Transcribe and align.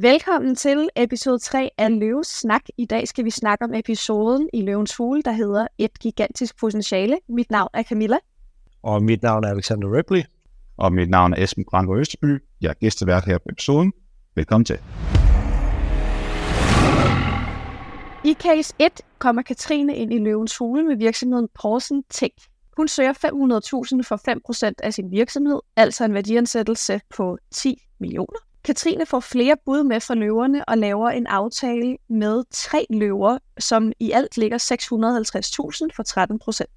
Velkommen 0.00 0.54
til 0.54 0.88
episode 0.96 1.38
3 1.38 1.70
af 1.78 1.98
Løves 1.98 2.26
Snak. 2.26 2.62
I 2.78 2.84
dag 2.84 3.08
skal 3.08 3.24
vi 3.24 3.30
snakke 3.30 3.64
om 3.64 3.74
episoden 3.74 4.48
i 4.52 4.62
Løvens 4.62 4.96
Hule, 4.96 5.22
der 5.22 5.32
hedder 5.32 5.66
Et 5.78 5.98
gigantisk 5.98 6.58
potentiale. 6.60 7.18
Mit 7.28 7.50
navn 7.50 7.68
er 7.74 7.82
Camilla. 7.82 8.16
Og 8.82 9.02
mit 9.02 9.22
navn 9.22 9.44
er 9.44 9.48
Alexander 9.48 9.96
Ripley. 9.96 10.22
Og 10.76 10.92
mit 10.92 11.10
navn 11.10 11.32
er 11.32 11.42
Esben 11.42 11.64
Brandgaard 11.70 12.00
Østerby. 12.00 12.42
Jeg 12.60 12.68
er 12.68 12.74
gæstevært 12.74 13.24
her 13.24 13.38
på 13.38 13.48
episoden. 13.50 13.92
Velkommen 14.34 14.64
til. 14.64 14.78
I 18.24 18.34
case 18.34 18.74
1 18.78 19.00
kommer 19.18 19.42
Katrine 19.42 19.96
ind 19.96 20.12
i 20.12 20.18
Løvens 20.18 20.56
Hule 20.56 20.84
med 20.84 20.96
virksomheden 20.96 21.48
Porsen 21.62 22.02
Tech. 22.10 22.34
Hun 22.76 22.88
søger 22.88 23.12
500.000 23.12 23.20
for 24.02 24.70
5% 24.70 24.72
af 24.82 24.94
sin 24.94 25.10
virksomhed, 25.10 25.60
altså 25.76 26.04
en 26.04 26.14
værdiansættelse 26.14 27.00
på 27.16 27.38
10 27.50 27.82
millioner. 28.00 28.53
Katrine 28.64 29.06
får 29.06 29.20
flere 29.20 29.56
bud 29.64 29.82
med 29.82 30.00
fra 30.00 30.14
løverne 30.14 30.68
og 30.68 30.78
laver 30.78 31.10
en 31.10 31.26
aftale 31.26 31.96
med 32.08 32.42
tre 32.50 32.86
løver, 32.90 33.38
som 33.58 33.92
i 34.00 34.10
alt 34.10 34.36
ligger 34.36 34.58
650.000 34.58 35.96
for 35.96 36.02
13 36.02 36.38
procent. 36.38 36.70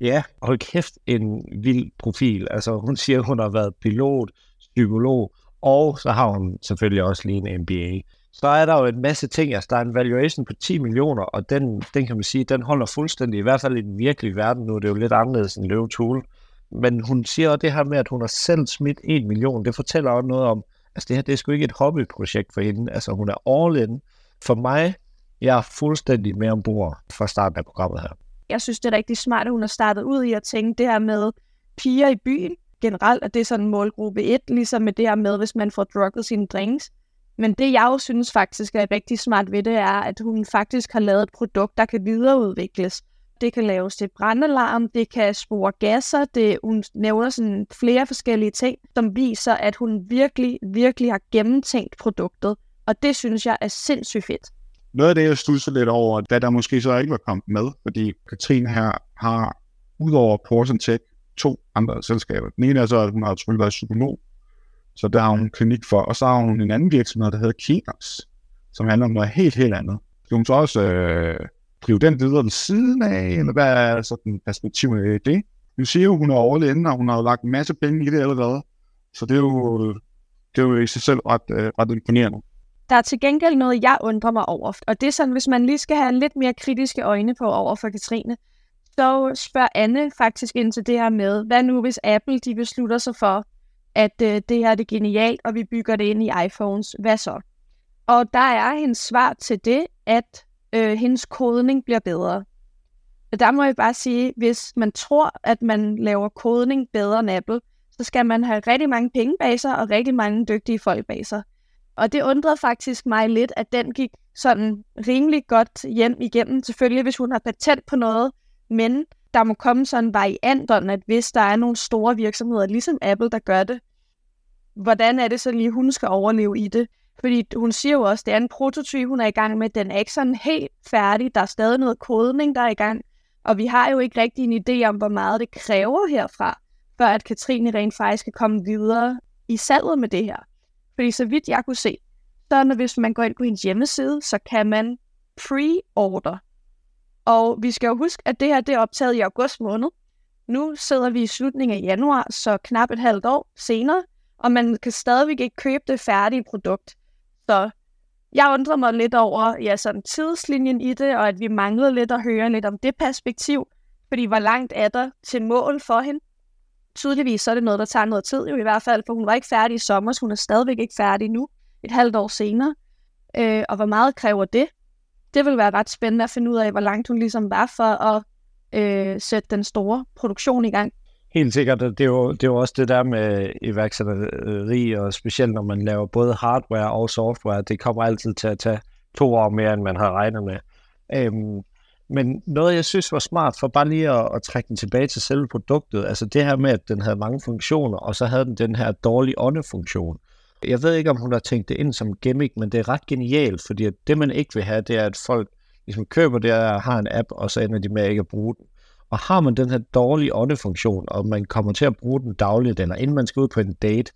Ja, 0.00 0.22
hold 0.42 0.58
kæft, 0.58 0.98
en 1.06 1.44
vild 1.62 1.90
profil. 1.98 2.46
Altså, 2.50 2.78
hun 2.78 2.96
siger, 2.96 3.20
hun 3.20 3.38
har 3.38 3.48
været 3.48 3.74
pilot, 3.74 4.30
psykolog, 4.58 5.32
og 5.62 5.98
så 5.98 6.10
har 6.10 6.28
hun 6.28 6.58
selvfølgelig 6.62 7.02
også 7.02 7.22
lige 7.24 7.38
en 7.38 7.60
MBA. 7.62 8.00
Så 8.32 8.46
er 8.46 8.66
der 8.66 8.78
jo 8.78 8.86
en 8.86 9.02
masse 9.02 9.26
ting. 9.26 9.54
Altså, 9.54 9.66
der 9.70 9.76
er 9.76 9.80
en 9.80 9.94
valuation 9.94 10.44
på 10.44 10.52
10 10.52 10.78
millioner, 10.78 11.22
og 11.22 11.50
den, 11.50 11.82
den 11.94 12.06
kan 12.06 12.16
man 12.16 12.22
sige, 12.22 12.44
den 12.44 12.62
holder 12.62 12.86
fuldstændig, 12.86 13.38
i 13.38 13.42
hvert 13.42 13.60
fald 13.60 13.76
i 13.76 13.82
den 13.82 13.98
virkelige 13.98 14.36
verden. 14.36 14.66
Nu 14.66 14.74
er 14.74 14.78
det 14.78 14.88
jo 14.88 14.94
lidt 14.94 15.12
anderledes 15.12 15.56
end 15.56 15.66
Løve 15.66 16.22
Men 16.70 17.04
hun 17.08 17.24
siger 17.24 17.48
også 17.48 17.56
det 17.56 17.72
her 17.72 17.84
med, 17.84 17.98
at 17.98 18.08
hun 18.08 18.20
har 18.20 18.28
selv 18.28 18.66
smidt 18.66 19.00
1 19.04 19.26
million. 19.26 19.64
Det 19.64 19.74
fortæller 19.74 20.10
også 20.10 20.26
noget 20.26 20.44
om, 20.44 20.64
Altså 21.00 21.08
det 21.08 21.16
her, 21.16 21.22
det 21.22 21.32
er 21.32 21.36
sgu 21.36 21.52
ikke 21.52 21.64
et 21.64 21.72
hobbyprojekt 21.72 22.54
for 22.54 22.60
hende. 22.60 22.92
Altså 22.92 23.12
hun 23.12 23.28
er 23.28 23.48
all 23.48 23.90
in. 23.90 24.02
For 24.44 24.54
mig, 24.54 24.94
jeg 25.40 25.58
er 25.58 25.62
fuldstændig 25.62 26.38
med 26.38 26.50
ombord 26.50 26.98
fra 27.12 27.26
starten 27.26 27.58
af 27.58 27.64
programmet 27.64 28.00
her. 28.00 28.08
Jeg 28.48 28.60
synes, 28.60 28.80
det 28.80 28.92
er 28.92 28.96
rigtig 28.96 29.16
smart, 29.16 29.46
at 29.46 29.50
hun 29.50 29.60
har 29.60 29.66
startet 29.66 30.02
ud 30.02 30.24
i 30.24 30.32
at 30.32 30.42
tænke 30.42 30.78
det 30.78 30.86
her 30.86 30.98
med 30.98 31.32
piger 31.76 32.08
i 32.08 32.16
byen 32.24 32.56
generelt, 32.80 33.24
at 33.24 33.34
det 33.34 33.40
er 33.40 33.44
sådan 33.44 33.66
målgruppe 33.66 34.22
1, 34.22 34.40
ligesom 34.48 34.82
med 34.82 34.92
det 34.92 35.08
her 35.08 35.14
med, 35.14 35.38
hvis 35.38 35.54
man 35.54 35.70
får 35.70 35.84
drukket 35.84 36.24
sine 36.24 36.46
drinks. 36.46 36.90
Men 37.38 37.54
det, 37.54 37.72
jeg 37.72 37.88
jo 37.92 37.98
synes 37.98 38.32
faktisk 38.32 38.74
er 38.74 38.86
rigtig 38.90 39.18
smart 39.18 39.52
ved 39.52 39.62
det, 39.62 39.76
er, 39.76 40.00
at 40.00 40.20
hun 40.22 40.44
faktisk 40.44 40.92
har 40.92 41.00
lavet 41.00 41.22
et 41.22 41.32
produkt, 41.34 41.78
der 41.78 41.84
kan 41.84 42.04
videreudvikles 42.04 43.02
det 43.40 43.52
kan 43.52 43.64
laves 43.64 43.96
til 43.96 44.08
brandalarm, 44.16 44.88
det 44.88 45.12
kan 45.12 45.34
spore 45.34 45.72
gasser, 45.78 46.24
det, 46.34 46.58
hun 46.64 46.84
nævner 46.94 47.30
sådan 47.30 47.66
flere 47.72 48.06
forskellige 48.06 48.50
ting, 48.50 48.76
som 48.94 49.16
viser, 49.16 49.54
at 49.54 49.76
hun 49.76 50.04
virkelig, 50.08 50.58
virkelig 50.72 51.12
har 51.12 51.20
gennemtænkt 51.32 51.96
produktet. 51.98 52.56
Og 52.86 53.02
det 53.02 53.16
synes 53.16 53.46
jeg 53.46 53.56
er 53.60 53.68
sindssygt 53.68 54.24
fedt. 54.24 54.50
Noget 54.92 55.08
af 55.08 55.14
det, 55.14 55.24
jeg 55.24 55.38
studser 55.38 55.72
lidt 55.72 55.88
over, 55.88 56.20
da 56.20 56.38
der 56.38 56.50
måske 56.50 56.80
så 56.80 56.98
ikke 56.98 57.10
var 57.10 57.20
kommet 57.26 57.44
med, 57.48 57.70
fordi 57.82 58.12
Katrine 58.28 58.68
her 58.68 58.92
har, 59.16 59.56
udover 59.98 60.36
Porsen 60.48 60.78
Tech, 60.78 61.04
to 61.36 61.60
andre 61.74 62.02
selskaber. 62.02 62.48
Den 62.56 62.64
ene 62.64 62.80
er 62.80 62.86
så, 62.86 62.98
at 62.98 63.12
hun 63.12 63.22
har 63.22 63.34
selvfølgelig 63.34 63.60
været 63.60 63.70
psykolog, 63.70 64.20
så 64.94 65.08
der 65.08 65.20
har 65.20 65.30
hun 65.30 65.40
en 65.40 65.50
klinik 65.50 65.84
for, 65.84 66.00
og 66.00 66.16
så 66.16 66.26
har 66.26 66.36
hun 66.36 66.60
en 66.60 66.70
anden 66.70 66.92
virksomhed, 66.92 67.30
der 67.30 67.38
hedder 67.38 67.52
Kinox, 67.52 68.20
som 68.72 68.88
handler 68.88 69.04
om 69.04 69.10
noget 69.10 69.28
helt, 69.28 69.54
helt 69.54 69.74
andet. 69.74 69.98
Hun 70.30 70.44
så 70.44 70.52
også 70.52 70.82
øh, 70.82 71.48
drive 71.82 71.98
den 71.98 72.20
videre 72.20 72.44
ved 72.44 72.50
siden 72.50 73.02
af, 73.02 73.28
eller 73.28 73.52
hvad 73.52 73.72
er 73.72 74.02
sådan 74.02 74.40
perspektivet 74.46 75.14
i 75.14 75.30
det? 75.30 75.42
Nu 75.76 75.84
siger 75.84 76.04
jo, 76.04 76.16
hun 76.16 76.30
er 76.30 76.34
overlægen, 76.34 76.86
og 76.86 76.96
hun 76.96 77.08
har 77.08 77.16
jo 77.16 77.22
lagt 77.22 77.42
en 77.42 77.50
masse 77.50 77.74
penge 77.74 78.06
i 78.06 78.10
det 78.10 78.20
allerede. 78.20 78.62
Så 79.14 79.26
det 79.26 79.34
er 79.34 79.40
jo, 79.40 79.92
det 80.56 80.62
er 80.62 80.62
jo 80.62 80.76
i 80.76 80.86
sig 80.86 81.02
selv 81.02 81.18
ret, 81.18 81.42
øh, 81.50 81.72
ret 81.78 81.90
imponerende. 81.90 82.38
Der 82.90 82.96
er 82.96 83.02
til 83.02 83.20
gengæld 83.20 83.56
noget, 83.56 83.82
jeg 83.82 83.98
undrer 84.00 84.30
mig 84.30 84.48
over. 84.48 84.72
Og 84.86 85.00
det 85.00 85.06
er 85.06 85.10
sådan, 85.10 85.32
hvis 85.32 85.48
man 85.48 85.66
lige 85.66 85.78
skal 85.78 85.96
have 85.96 86.12
lidt 86.12 86.36
mere 86.36 86.54
kritiske 86.54 87.02
øjne 87.02 87.34
på 87.34 87.44
over 87.44 87.74
for 87.74 87.88
Katrine, 87.88 88.36
så 88.84 89.32
spørger 89.34 89.68
Anne 89.74 90.10
faktisk 90.18 90.56
ind 90.56 90.72
til 90.72 90.86
det 90.86 90.98
her 90.98 91.08
med, 91.08 91.44
hvad 91.46 91.62
nu 91.62 91.80
hvis 91.80 91.98
Apple 92.04 92.38
de 92.38 92.54
beslutter 92.54 92.98
sig 92.98 93.16
for, 93.16 93.44
at 93.94 94.22
øh, 94.22 94.42
det 94.48 94.58
her 94.58 94.74
det 94.74 94.84
er 94.84 94.96
genialt, 94.96 95.40
og 95.44 95.54
vi 95.54 95.64
bygger 95.64 95.96
det 95.96 96.04
ind 96.04 96.22
i 96.22 96.30
iPhones. 96.46 96.96
Hvad 96.98 97.16
så? 97.16 97.40
Og 98.06 98.24
der 98.34 98.38
er 98.38 98.78
hendes 98.78 98.98
svar 98.98 99.32
til 99.32 99.60
det, 99.64 99.86
at 100.06 100.44
øh, 100.72 100.92
hendes 100.92 101.26
kodning 101.26 101.84
bliver 101.84 102.00
bedre. 102.00 102.44
Og 103.32 103.40
der 103.40 103.50
må 103.50 103.62
jeg 103.62 103.76
bare 103.76 103.94
sige, 103.94 104.32
hvis 104.36 104.72
man 104.76 104.92
tror, 104.92 105.30
at 105.44 105.62
man 105.62 105.96
laver 105.96 106.28
kodning 106.28 106.88
bedre 106.92 107.20
end 107.20 107.30
Apple, 107.30 107.60
så 107.90 108.04
skal 108.04 108.26
man 108.26 108.44
have 108.44 108.60
rigtig 108.66 108.88
mange 108.88 109.10
penge 109.10 109.34
bag 109.40 109.60
sig 109.60 109.78
og 109.78 109.90
rigtig 109.90 110.14
mange 110.14 110.46
dygtige 110.46 110.78
folk 110.78 111.06
bag 111.06 111.26
sig. 111.26 111.42
Og 111.96 112.12
det 112.12 112.22
undrede 112.22 112.56
faktisk 112.56 113.06
mig 113.06 113.28
lidt, 113.28 113.52
at 113.56 113.72
den 113.72 113.92
gik 113.92 114.10
sådan 114.34 114.84
rimelig 115.06 115.46
godt 115.46 115.82
hjem 115.82 116.16
igennem. 116.20 116.62
Selvfølgelig, 116.62 117.02
hvis 117.02 117.16
hun 117.16 117.32
har 117.32 117.38
patent 117.38 117.86
på 117.86 117.96
noget, 117.96 118.32
men 118.70 119.04
der 119.34 119.44
må 119.44 119.54
komme 119.54 119.86
sådan 119.86 120.14
varianterne, 120.14 120.92
at 120.92 121.02
hvis 121.06 121.32
der 121.32 121.40
er 121.40 121.56
nogle 121.56 121.76
store 121.76 122.16
virksomheder, 122.16 122.66
ligesom 122.66 122.98
Apple, 123.02 123.30
der 123.30 123.38
gør 123.38 123.64
det, 123.64 123.80
hvordan 124.74 125.18
er 125.18 125.28
det 125.28 125.40
så 125.40 125.50
lige, 125.50 125.70
hun 125.70 125.92
skal 125.92 126.08
overleve 126.08 126.58
i 126.58 126.68
det? 126.68 126.88
Fordi 127.20 127.44
hun 127.56 127.72
siger 127.72 127.92
jo 127.92 128.02
også, 128.02 128.22
at 128.22 128.26
det 128.26 128.32
er 128.32 128.36
en 128.36 128.48
prototype, 128.48 129.08
hun 129.08 129.20
er 129.20 129.26
i 129.26 129.30
gang 129.30 129.58
med. 129.58 129.70
Den 129.70 129.90
er 129.90 129.98
ikke 129.98 130.12
sådan 130.12 130.34
helt 130.34 130.72
færdig. 130.86 131.34
Der 131.34 131.40
er 131.40 131.46
stadig 131.46 131.78
noget 131.78 131.98
kodning, 131.98 132.54
der 132.54 132.60
er 132.60 132.70
i 132.70 132.74
gang. 132.74 133.02
Og 133.44 133.56
vi 133.56 133.66
har 133.66 133.90
jo 133.90 133.98
ikke 133.98 134.20
rigtig 134.20 134.44
en 134.44 134.64
idé 134.68 134.88
om, 134.88 134.96
hvor 134.96 135.08
meget 135.08 135.40
det 135.40 135.50
kræver 135.50 136.06
herfra, 136.06 136.60
før 136.98 137.06
at 137.06 137.24
Katrine 137.24 137.70
rent 137.70 137.96
faktisk 137.96 138.24
kan 138.24 138.32
komme 138.32 138.64
videre 138.64 139.20
i 139.48 139.56
salget 139.56 139.98
med 139.98 140.08
det 140.08 140.24
her. 140.24 140.36
Fordi 140.94 141.10
så 141.10 141.24
vidt 141.24 141.48
jeg 141.48 141.64
kunne 141.64 141.76
se, 141.76 141.96
så 142.52 142.64
når 142.64 142.74
hvis 142.74 142.98
man 142.98 143.14
går 143.14 143.22
ind 143.22 143.34
på 143.34 143.44
hendes 143.44 143.62
hjemmeside, 143.62 144.22
så 144.22 144.38
kan 144.50 144.66
man 144.66 144.98
pre-order. 145.40 146.36
Og 147.24 147.58
vi 147.62 147.70
skal 147.70 147.88
jo 147.88 147.96
huske, 147.96 148.22
at 148.26 148.40
det 148.40 148.48
her 148.48 148.60
det 148.60 148.74
er 148.74 148.78
optaget 148.78 149.14
i 149.14 149.20
august 149.20 149.60
måned. 149.60 149.88
Nu 150.48 150.74
sidder 150.76 151.10
vi 151.10 151.22
i 151.22 151.26
slutningen 151.26 151.78
af 151.78 151.82
januar, 151.82 152.26
så 152.30 152.58
knap 152.64 152.90
et 152.90 152.98
halvt 152.98 153.26
år 153.26 153.48
senere, 153.56 154.02
og 154.38 154.52
man 154.52 154.78
kan 154.82 154.92
stadigvæk 154.92 155.40
ikke 155.40 155.56
købe 155.56 155.84
det 155.88 156.00
færdige 156.00 156.44
produkt. 156.50 156.96
Så 157.50 157.70
jeg 158.32 158.50
undrede 158.52 158.76
mig 158.76 158.94
lidt 158.94 159.14
over 159.14 159.56
ja, 159.62 159.76
sådan 159.76 160.02
tidslinjen 160.02 160.80
i 160.80 160.94
det, 160.94 161.16
og 161.16 161.28
at 161.28 161.40
vi 161.40 161.48
manglede 161.48 161.94
lidt 161.94 162.12
at 162.12 162.22
høre 162.22 162.50
lidt 162.50 162.64
om 162.64 162.78
det 162.78 162.96
perspektiv, 162.96 163.68
fordi 164.08 164.24
hvor 164.24 164.38
langt 164.38 164.72
er 164.76 164.88
der 164.88 165.10
til 165.22 165.42
mål 165.42 165.80
for 165.80 166.00
hende? 166.00 166.20
Tydeligvis 166.94 167.42
så 167.42 167.50
er 167.50 167.54
det 167.54 167.64
noget, 167.64 167.78
der 167.78 167.84
tager 167.84 168.04
noget 168.04 168.24
tid 168.24 168.48
jo 168.48 168.56
i 168.56 168.62
hvert 168.62 168.82
fald, 168.82 169.02
for 169.06 169.14
hun 169.14 169.26
var 169.26 169.34
ikke 169.34 169.46
færdig 169.46 169.74
i 169.74 169.78
sommer, 169.78 170.12
så 170.12 170.20
hun 170.20 170.30
er 170.30 170.34
stadigvæk 170.34 170.78
ikke 170.78 170.94
færdig 170.96 171.28
nu, 171.28 171.48
et 171.82 171.90
halvt 171.90 172.16
år 172.16 172.28
senere. 172.28 172.74
Øh, 173.36 173.64
og 173.68 173.76
hvor 173.76 173.86
meget 173.86 174.14
kræver 174.14 174.44
det? 174.44 174.66
Det 175.34 175.44
vil 175.44 175.56
være 175.56 175.70
ret 175.70 175.90
spændende 175.90 176.24
at 176.24 176.30
finde 176.30 176.50
ud 176.50 176.56
af, 176.56 176.70
hvor 176.70 176.80
langt 176.80 177.08
hun 177.08 177.18
ligesom 177.18 177.50
var 177.50 177.72
for 177.76 178.02
at 178.02 178.22
øh, 178.72 179.20
sætte 179.20 179.48
den 179.50 179.64
store 179.64 180.04
produktion 180.16 180.64
i 180.64 180.70
gang. 180.70 180.92
Helt 181.34 181.54
sikkert, 181.54 181.80
det 181.80 182.00
er, 182.00 182.04
jo, 182.04 182.32
det 182.32 182.42
er 182.42 182.48
jo 182.48 182.56
også 182.56 182.74
det 182.76 182.88
der 182.88 183.02
med 183.02 183.50
iværksætteri, 183.62 184.92
og 184.92 185.12
specielt 185.12 185.52
når 185.52 185.62
man 185.62 185.82
laver 185.82 186.06
både 186.06 186.34
hardware 186.34 186.92
og 186.92 187.10
software, 187.10 187.62
det 187.62 187.80
kommer 187.80 188.02
altid 188.02 188.34
til 188.34 188.48
at 188.48 188.58
tage 188.58 188.80
to 189.14 189.34
år 189.34 189.48
mere, 189.48 189.74
end 189.74 189.82
man 189.82 189.96
har 189.96 190.12
regnet 190.12 190.42
med. 190.44 190.56
Øhm, 191.14 191.60
men 192.08 192.42
noget, 192.46 192.74
jeg 192.74 192.84
synes 192.84 193.12
var 193.12 193.18
smart, 193.18 193.56
for 193.60 193.68
bare 193.68 193.88
lige 193.88 194.10
at, 194.10 194.28
at 194.34 194.42
trække 194.42 194.68
den 194.68 194.76
tilbage 194.76 195.06
til 195.06 195.22
selve 195.22 195.48
produktet, 195.48 196.04
altså 196.04 196.26
det 196.26 196.44
her 196.44 196.56
med, 196.56 196.70
at 196.70 196.88
den 196.88 197.02
havde 197.02 197.16
mange 197.16 197.40
funktioner, 197.44 197.98
og 197.98 198.16
så 198.16 198.26
havde 198.26 198.44
den 198.44 198.54
den 198.54 198.74
her 198.74 198.92
dårlige 198.92 199.38
åndefunktion. 199.38 200.18
Jeg 200.64 200.82
ved 200.82 200.94
ikke, 200.94 201.10
om 201.10 201.16
hun 201.16 201.32
har 201.32 201.38
tænkt 201.38 201.68
det 201.68 201.76
ind 201.76 201.92
som 201.92 202.12
gimmick, 202.12 202.56
men 202.56 202.70
det 202.70 202.78
er 202.78 202.88
ret 202.88 203.06
genialt, 203.06 203.62
fordi 203.66 203.90
det, 204.06 204.18
man 204.18 204.30
ikke 204.30 204.54
vil 204.54 204.62
have, 204.62 204.80
det 204.80 204.96
er, 204.96 205.04
at 205.04 205.16
folk 205.26 205.48
ligesom 205.86 206.06
køber 206.06 206.38
det 206.38 206.52
og 206.52 206.82
har 206.82 206.98
en 206.98 207.08
app, 207.10 207.28
og 207.30 207.50
så 207.50 207.60
ender 207.60 207.78
de 207.78 207.88
med 207.88 208.08
ikke 208.08 208.20
at 208.20 208.28
bruge 208.28 208.54
den. 208.58 208.66
Og 209.10 209.18
har 209.18 209.40
man 209.40 209.54
den 209.54 209.70
her 209.70 209.78
dårlige 209.78 210.34
åndefunktion, 210.34 211.04
og 211.08 211.26
man 211.26 211.44
kommer 211.44 211.72
til 211.72 211.84
at 211.84 211.96
bruge 211.96 212.20
den 212.20 212.34
dagligt, 212.34 212.80
eller 212.80 212.94
inden 212.94 213.16
man 213.16 213.26
skal 213.26 213.40
ud 213.40 213.48
på 213.48 213.60
en 213.60 213.72
date, 213.72 214.12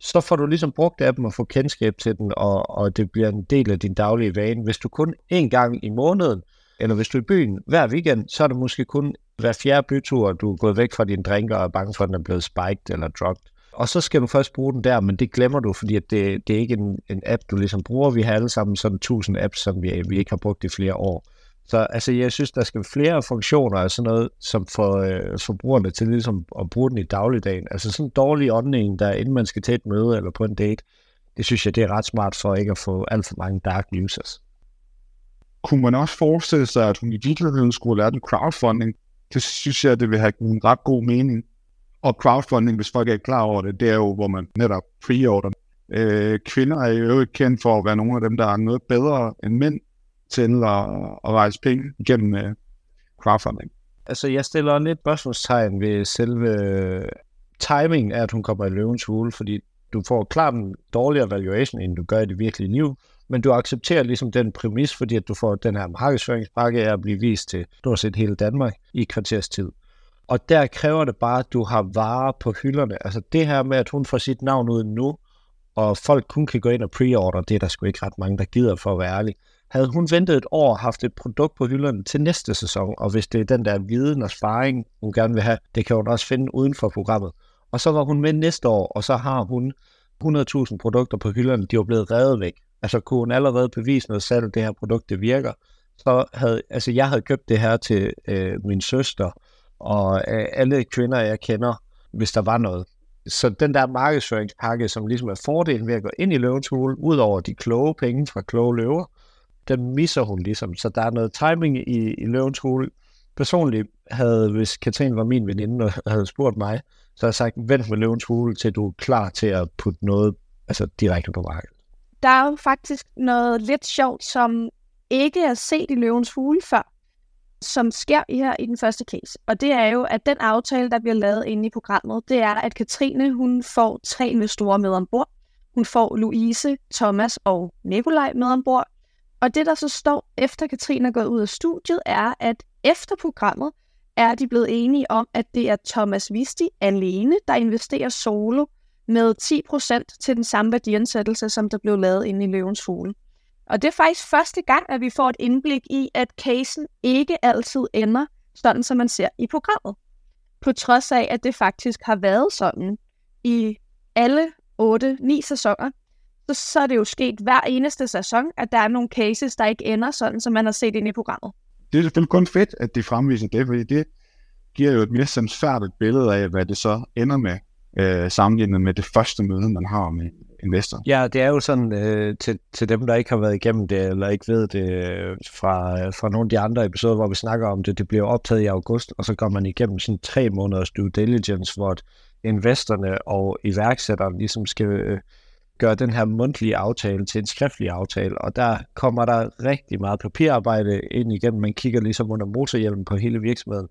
så 0.00 0.20
får 0.20 0.36
du 0.36 0.46
ligesom 0.46 0.72
brugt 0.72 1.00
appen 1.00 1.26
og 1.26 1.34
få 1.34 1.44
kendskab 1.44 1.98
til 1.98 2.18
den, 2.18 2.32
og, 2.36 2.70
og 2.70 2.96
det 2.96 3.10
bliver 3.10 3.28
en 3.28 3.42
del 3.42 3.70
af 3.70 3.78
din 3.78 3.94
daglige 3.94 4.36
vane. 4.36 4.62
Hvis 4.64 4.78
du 4.78 4.88
kun 4.88 5.14
en 5.28 5.50
gang 5.50 5.84
i 5.84 5.90
måneden, 5.90 6.42
eller 6.80 6.94
hvis 6.96 7.08
du 7.08 7.18
er 7.18 7.22
i 7.22 7.24
byen 7.24 7.58
hver 7.66 7.88
weekend, 7.88 8.28
så 8.28 8.44
er 8.44 8.48
det 8.48 8.56
måske 8.56 8.84
kun 8.84 9.14
hver 9.38 9.52
fjerde 9.52 9.86
bytur, 9.88 10.32
du 10.32 10.52
er 10.52 10.56
gået 10.56 10.76
væk 10.76 10.92
fra 10.92 11.04
din 11.04 11.22
drinker 11.22 11.56
og 11.56 11.64
er 11.64 11.68
bange 11.68 11.94
for, 11.94 12.04
at 12.04 12.08
den 12.08 12.14
er 12.14 12.22
blevet 12.22 12.44
spiked 12.44 12.90
eller 12.90 13.08
drugged. 13.08 13.42
Og 13.72 13.88
så 13.88 14.00
skal 14.00 14.20
du 14.20 14.26
først 14.26 14.52
bruge 14.52 14.72
den 14.72 14.84
der, 14.84 15.00
men 15.00 15.16
det 15.16 15.32
glemmer 15.32 15.60
du, 15.60 15.72
fordi 15.72 15.94
det, 15.94 16.48
det 16.48 16.56
er 16.56 16.60
ikke 16.60 16.74
en, 16.74 16.98
en 17.08 17.22
app, 17.26 17.42
du 17.50 17.56
ligesom 17.56 17.82
bruger. 17.82 18.10
Vi 18.10 18.22
har 18.22 18.34
alle 18.34 18.48
sammen 18.48 18.76
sådan 18.76 18.96
1000 18.96 19.38
apps, 19.38 19.60
som 19.60 19.82
vi, 19.82 20.02
vi 20.08 20.18
ikke 20.18 20.30
har 20.30 20.36
brugt 20.36 20.64
i 20.64 20.68
flere 20.68 20.94
år. 20.94 21.24
Så 21.66 21.78
altså, 21.78 22.12
jeg 22.12 22.32
synes, 22.32 22.50
der 22.50 22.64
skal 22.64 22.84
flere 22.84 23.22
funktioner 23.22 23.78
og 23.78 23.90
sådan 23.90 24.10
noget, 24.10 24.28
som 24.40 24.66
får 24.66 24.96
øh, 24.96 25.38
forbrugerne 25.38 25.90
til 25.90 26.08
ligesom 26.08 26.46
at 26.60 26.70
bruge 26.70 26.90
den 26.90 26.98
i 26.98 27.02
dagligdagen. 27.02 27.66
Altså 27.70 27.92
sådan 27.92 28.06
en 28.06 28.10
dårlig 28.10 28.52
åndning, 28.52 28.98
der 28.98 29.12
inden 29.12 29.34
man 29.34 29.46
skal 29.46 29.62
til 29.62 29.74
et 29.74 29.86
møde 29.86 30.16
eller 30.16 30.30
på 30.30 30.44
en 30.44 30.54
date, 30.54 30.84
det 31.36 31.44
synes 31.44 31.66
jeg, 31.66 31.74
det 31.74 31.82
er 31.82 31.90
ret 31.90 32.04
smart 32.04 32.34
for 32.34 32.54
ikke 32.54 32.70
at 32.70 32.78
få 32.78 33.04
alt 33.10 33.26
for 33.26 33.34
mange 33.38 33.60
dark 33.64 33.88
users. 34.04 34.42
Kunne 35.62 35.82
man 35.82 35.94
også 35.94 36.16
forestille 36.16 36.66
sig, 36.66 36.88
at 36.88 36.98
hun 36.98 37.12
i 37.12 37.18
virkeligheden 37.22 37.72
skulle 37.72 38.02
lære 38.02 38.10
den 38.10 38.20
crowdfunding? 38.20 38.94
Det 39.34 39.42
synes 39.42 39.84
jeg, 39.84 40.00
det 40.00 40.10
vil 40.10 40.18
have 40.18 40.32
en 40.40 40.64
ret 40.64 40.84
god 40.84 41.04
mening. 41.04 41.44
Og 42.02 42.16
crowdfunding, 42.20 42.76
hvis 42.76 42.90
folk 42.90 43.08
er 43.08 43.16
klar 43.16 43.42
over 43.42 43.62
det, 43.62 43.80
det 43.80 43.90
er 43.90 43.94
jo, 43.94 44.14
hvor 44.14 44.28
man 44.28 44.48
netop 44.56 44.82
pre-order 45.04 45.50
Øh, 45.94 46.38
kvinder 46.46 46.76
er 46.76 46.92
jo 46.92 47.20
ikke 47.20 47.32
kendt 47.32 47.62
for 47.62 47.78
at 47.78 47.84
være 47.84 47.96
nogle 47.96 48.14
af 48.14 48.20
dem, 48.20 48.36
der 48.36 48.46
er 48.46 48.56
noget 48.56 48.82
bedre 48.82 49.34
end 49.44 49.54
mænd 49.54 49.80
til 50.32 50.64
at, 50.64 50.84
at 51.24 51.30
rejse 51.30 51.58
penge 51.62 51.84
gennem 52.06 52.34
øh, 52.34 52.44
uh, 52.44 52.54
crowdfunding. 53.22 53.70
Altså, 54.06 54.28
jeg 54.28 54.44
stiller 54.44 54.78
lidt 54.78 54.98
spørgsmålstegn 54.98 55.80
ved 55.80 56.04
selve 56.04 56.62
øh, 56.62 57.08
timing 57.60 58.12
af, 58.12 58.22
at 58.22 58.30
hun 58.30 58.42
kommer 58.42 58.66
i 58.66 58.70
løvens 58.70 59.04
hule, 59.04 59.32
fordi 59.32 59.60
du 59.92 60.02
får 60.08 60.24
klart 60.24 60.54
en 60.54 60.74
dårligere 60.94 61.30
valuation, 61.30 61.80
end 61.80 61.96
du 61.96 62.02
gør 62.02 62.20
i 62.20 62.26
det 62.26 62.38
virkelige 62.38 62.72
liv, 62.72 62.96
men 63.28 63.40
du 63.40 63.52
accepterer 63.52 64.02
ligesom 64.02 64.32
den 64.32 64.52
præmis, 64.52 64.96
fordi 64.96 65.16
at 65.16 65.28
du 65.28 65.34
får 65.34 65.54
den 65.54 65.76
her 65.76 65.86
markedsføringspakke 65.86 66.84
af 66.84 66.92
at 66.92 67.00
blive 67.00 67.20
vist 67.20 67.48
til 67.48 67.66
stort 67.78 67.98
set 67.98 68.16
hele 68.16 68.34
Danmark 68.34 68.74
i 68.94 69.04
kvarters 69.04 69.48
tid. 69.48 69.68
Og 70.26 70.48
der 70.48 70.66
kræver 70.66 71.04
det 71.04 71.16
bare, 71.16 71.38
at 71.38 71.52
du 71.52 71.64
har 71.64 71.90
varer 71.94 72.32
på 72.40 72.54
hylderne. 72.62 73.06
Altså 73.06 73.22
det 73.32 73.46
her 73.46 73.62
med, 73.62 73.76
at 73.76 73.88
hun 73.88 74.04
får 74.04 74.18
sit 74.18 74.42
navn 74.42 74.68
ud 74.68 74.84
nu, 74.84 75.18
og 75.74 75.96
folk 75.96 76.26
kun 76.28 76.46
kan 76.46 76.60
gå 76.60 76.68
ind 76.68 76.82
og 76.82 76.90
preorder, 76.90 77.40
det 77.40 77.54
er 77.54 77.58
der 77.58 77.68
sgu 77.68 77.86
ikke 77.86 78.06
ret 78.06 78.18
mange, 78.18 78.38
der 78.38 78.44
gider 78.44 78.76
for 78.76 78.92
at 78.92 78.98
være 78.98 79.18
ærlig. 79.18 79.34
Havde 79.72 79.88
hun 79.92 80.08
ventet 80.10 80.36
et 80.36 80.46
år 80.50 80.70
og 80.70 80.78
haft 80.78 81.04
et 81.04 81.14
produkt 81.14 81.54
på 81.54 81.66
hylderne 81.66 82.04
til 82.04 82.20
næste 82.20 82.54
sæson, 82.54 82.94
og 82.98 83.10
hvis 83.10 83.26
det 83.26 83.40
er 83.40 83.44
den 83.44 83.64
der 83.64 83.78
viden 83.78 84.22
og 84.22 84.30
sparring, 84.30 84.86
hun 85.00 85.12
gerne 85.12 85.34
vil 85.34 85.42
have, 85.42 85.58
det 85.74 85.86
kan 85.86 85.96
hun 85.96 86.08
også 86.08 86.26
finde 86.26 86.54
uden 86.54 86.74
for 86.74 86.88
programmet. 86.88 87.32
Og 87.70 87.80
så 87.80 87.92
var 87.92 88.04
hun 88.04 88.20
med 88.20 88.32
næste 88.32 88.68
år, 88.68 88.86
og 88.86 89.04
så 89.04 89.16
har 89.16 89.44
hun 89.44 89.72
100.000 90.24 90.76
produkter 90.80 91.16
på 91.18 91.30
hylderne, 91.30 91.66
de 91.66 91.76
var 91.76 91.84
blevet 91.84 92.10
revet 92.10 92.40
væk. 92.40 92.52
Altså 92.82 93.00
kunne 93.00 93.18
hun 93.18 93.32
allerede 93.32 93.68
bevise 93.68 94.08
noget 94.08 94.22
salg, 94.22 94.54
det 94.54 94.62
her 94.62 94.72
produkt, 94.72 95.10
det 95.10 95.20
virker. 95.20 95.52
Så 95.98 96.24
havde, 96.34 96.62
altså 96.70 96.90
jeg 96.90 97.08
havde 97.08 97.22
købt 97.22 97.48
det 97.48 97.58
her 97.58 97.76
til 97.76 98.12
øh, 98.28 98.64
min 98.64 98.80
søster, 98.80 99.30
og 99.78 100.22
øh, 100.28 100.46
alle 100.52 100.84
kvinder, 100.84 101.20
jeg 101.20 101.40
kender, 101.40 101.82
hvis 102.12 102.32
der 102.32 102.42
var 102.42 102.58
noget. 102.58 102.86
Så 103.26 103.48
den 103.48 103.74
der 103.74 103.86
markedsføringspakke, 103.86 104.88
som 104.88 105.06
ligesom 105.06 105.28
er 105.28 105.40
fordelen 105.44 105.86
ved 105.86 105.94
at 105.94 106.02
gå 106.02 106.10
ind 106.18 106.32
i 106.32 106.38
løvens 106.38 106.68
hule, 106.68 106.98
ud 106.98 107.16
over 107.16 107.40
de 107.40 107.54
kloge 107.54 107.94
penge 107.94 108.26
fra 108.26 108.40
kloge 108.40 108.76
løver, 108.76 109.04
den 109.68 109.94
misser 109.94 110.22
hun 110.22 110.38
ligesom. 110.38 110.74
Så 110.74 110.88
der 110.88 111.02
er 111.02 111.10
noget 111.10 111.32
timing 111.32 111.78
i, 111.78 112.14
i 112.14 112.26
løvens 112.26 112.58
hule. 112.58 112.90
Personligt 113.36 113.88
havde, 114.10 114.50
hvis 114.50 114.76
Katrine 114.76 115.16
var 115.16 115.24
min 115.24 115.46
veninde 115.46 115.84
og 115.84 115.92
havde 116.06 116.26
spurgt 116.26 116.56
mig, 116.56 116.80
så 117.14 117.26
har 117.26 117.28
jeg 117.28 117.34
sagt, 117.34 117.54
vent 117.56 117.90
med 117.90 117.98
løvens 117.98 118.24
hule, 118.24 118.54
til 118.54 118.72
du 118.72 118.88
er 118.88 118.92
klar 118.98 119.28
til 119.28 119.46
at 119.46 119.70
putte 119.70 120.06
noget 120.06 120.34
altså, 120.68 120.86
direkte 121.00 121.32
på 121.32 121.42
markedet. 121.42 121.76
Der 122.22 122.28
er 122.28 122.50
jo 122.50 122.56
faktisk 122.56 123.06
noget 123.16 123.62
lidt 123.62 123.86
sjovt, 123.86 124.24
som 124.24 124.68
ikke 125.10 125.44
er 125.44 125.54
set 125.54 125.86
i 125.90 125.94
løvens 125.94 126.32
hule 126.32 126.60
før, 126.64 126.92
som 127.60 127.90
sker 127.90 128.22
her 128.28 128.56
i 128.58 128.66
den 128.66 128.78
første 128.78 129.04
case. 129.10 129.38
Og 129.46 129.60
det 129.60 129.72
er 129.72 129.86
jo, 129.86 130.02
at 130.02 130.26
den 130.26 130.36
aftale, 130.40 130.90
der 130.90 130.98
bliver 130.98 131.14
lavet 131.14 131.44
inde 131.46 131.66
i 131.66 131.70
programmet, 131.70 132.22
det 132.28 132.38
er, 132.38 132.54
at 132.54 132.74
Katrine 132.74 133.32
hun 133.32 133.62
får 133.62 134.00
tre 134.04 134.28
investorer 134.28 134.78
med 134.78 134.90
ombord. 134.90 135.28
Hun 135.74 135.84
får 135.84 136.16
Louise, 136.16 136.76
Thomas 136.94 137.38
og 137.44 137.74
Nikolaj 137.84 138.32
med 138.34 138.46
ombord. 138.46 138.84
Og 139.42 139.54
det, 139.54 139.66
der 139.66 139.74
så 139.74 139.88
står 139.88 140.28
efter 140.36 140.66
Katrine 140.66 141.08
er 141.08 141.12
gået 141.12 141.26
ud 141.26 141.40
af 141.40 141.48
studiet, 141.48 142.00
er, 142.06 142.34
at 142.40 142.62
efter 142.84 143.16
programmet 143.20 143.72
er 144.16 144.34
de 144.34 144.48
blevet 144.48 144.84
enige 144.84 145.10
om, 145.10 145.28
at 145.34 145.46
det 145.54 145.70
er 145.70 145.76
Thomas 145.88 146.32
Visti 146.32 146.68
alene, 146.80 147.36
der 147.48 147.54
investerer 147.54 148.08
solo 148.08 148.66
med 149.08 149.34
10% 150.12 150.18
til 150.20 150.36
den 150.36 150.44
samme 150.44 150.72
værdiansættelse, 150.72 151.48
som 151.48 151.68
der 151.68 151.78
blev 151.78 151.98
lavet 151.98 152.26
inde 152.26 152.44
i 152.44 152.48
Løvens 152.48 152.84
Hule. 152.84 153.14
Og 153.66 153.82
det 153.82 153.88
er 153.88 153.92
faktisk 153.92 154.28
første 154.30 154.62
gang, 154.62 154.82
at 154.88 155.00
vi 155.00 155.10
får 155.10 155.28
et 155.28 155.36
indblik 155.38 155.82
i, 155.90 156.08
at 156.14 156.28
casen 156.40 156.86
ikke 157.02 157.44
altid 157.44 157.84
ender 157.92 158.26
sådan, 158.54 158.82
som 158.82 158.96
man 158.96 159.08
ser 159.08 159.28
i 159.38 159.46
programmet. 159.46 159.96
På 160.60 160.72
trods 160.72 161.12
af, 161.12 161.28
at 161.30 161.44
det 161.44 161.54
faktisk 161.54 162.00
har 162.02 162.16
været 162.16 162.52
sådan 162.52 162.98
i 163.44 163.76
alle 164.14 164.46
8-9 164.82 165.40
sæsoner, 165.42 165.90
så, 166.48 166.54
så 166.54 166.80
er 166.80 166.86
det 166.86 166.96
jo 166.96 167.04
sket 167.04 167.40
hver 167.40 167.60
eneste 167.60 168.08
sæson, 168.08 168.44
at 168.56 168.72
der 168.72 168.78
er 168.78 168.88
nogle 168.88 169.08
cases, 169.08 169.56
der 169.56 169.66
ikke 169.66 169.84
ender 169.84 170.10
sådan, 170.10 170.40
som 170.40 170.52
man 170.52 170.64
har 170.64 170.72
set 170.72 170.96
ind 170.96 171.08
i 171.08 171.12
programmet. 171.12 171.52
Det 171.92 171.98
er 171.98 172.02
selvfølgelig 172.02 172.28
kun 172.28 172.46
fedt, 172.46 172.74
at 172.80 172.94
de 172.94 173.02
fremviser 173.02 173.48
det, 173.48 173.66
fordi 173.66 173.82
det 173.82 174.04
giver 174.74 174.92
jo 174.92 175.00
et 175.00 175.10
mere 175.10 175.26
samsfærdigt 175.26 175.92
billede 175.98 176.36
af, 176.36 176.48
hvad 176.48 176.66
det 176.66 176.76
så 176.76 177.04
ender 177.16 177.36
med, 177.36 177.58
øh, 177.98 178.30
sammenlignet 178.30 178.80
med 178.80 178.94
det 178.94 179.04
første 179.04 179.42
møde, 179.42 179.68
man 179.68 179.86
har 179.86 180.10
med 180.10 180.30
investor. 180.62 181.02
Ja, 181.06 181.28
det 181.32 181.40
er 181.40 181.48
jo 181.48 181.60
sådan, 181.60 181.92
øh, 181.92 182.36
til, 182.40 182.58
til 182.72 182.88
dem, 182.88 183.06
der 183.06 183.14
ikke 183.14 183.30
har 183.30 183.36
været 183.36 183.54
igennem 183.54 183.88
det, 183.88 184.06
eller 184.06 184.28
ikke 184.28 184.52
ved 184.52 184.68
det 184.68 184.90
øh, 184.90 185.36
fra, 185.54 186.08
fra 186.10 186.28
nogle 186.28 186.46
af 186.46 186.50
de 186.50 186.58
andre 186.58 186.84
episoder, 186.84 187.14
hvor 187.14 187.28
vi 187.28 187.34
snakker 187.34 187.68
om 187.68 187.82
det, 187.82 187.98
det 187.98 188.08
bliver 188.08 188.24
optaget 188.24 188.60
i 188.60 188.66
august, 188.66 189.12
og 189.18 189.24
så 189.24 189.34
går 189.34 189.48
man 189.48 189.66
igennem 189.66 189.98
sådan 189.98 190.18
tre 190.18 190.50
måneders 190.50 190.90
due 190.90 191.10
diligence, 191.10 191.74
hvor 191.76 191.96
investorerne 192.44 193.28
og 193.28 193.58
iværksætterne 193.64 194.38
ligesom 194.38 194.66
skal 194.66 194.86
øh, 194.86 195.20
gøre 195.78 195.94
den 195.94 196.10
her 196.10 196.24
mundtlige 196.24 196.76
aftale 196.76 197.26
til 197.26 197.38
en 197.38 197.46
skriftlig 197.46 197.90
aftale, 197.90 198.38
og 198.38 198.56
der 198.56 198.78
kommer 198.94 199.24
der 199.24 199.64
rigtig 199.64 200.00
meget 200.00 200.20
papirarbejde 200.20 201.00
ind 201.00 201.32
igennem. 201.32 201.60
Man 201.60 201.74
kigger 201.74 202.00
ligesom 202.00 202.30
under 202.30 202.46
motorhjelmen 202.46 203.04
på 203.04 203.16
hele 203.16 203.40
virksomheden, 203.40 203.88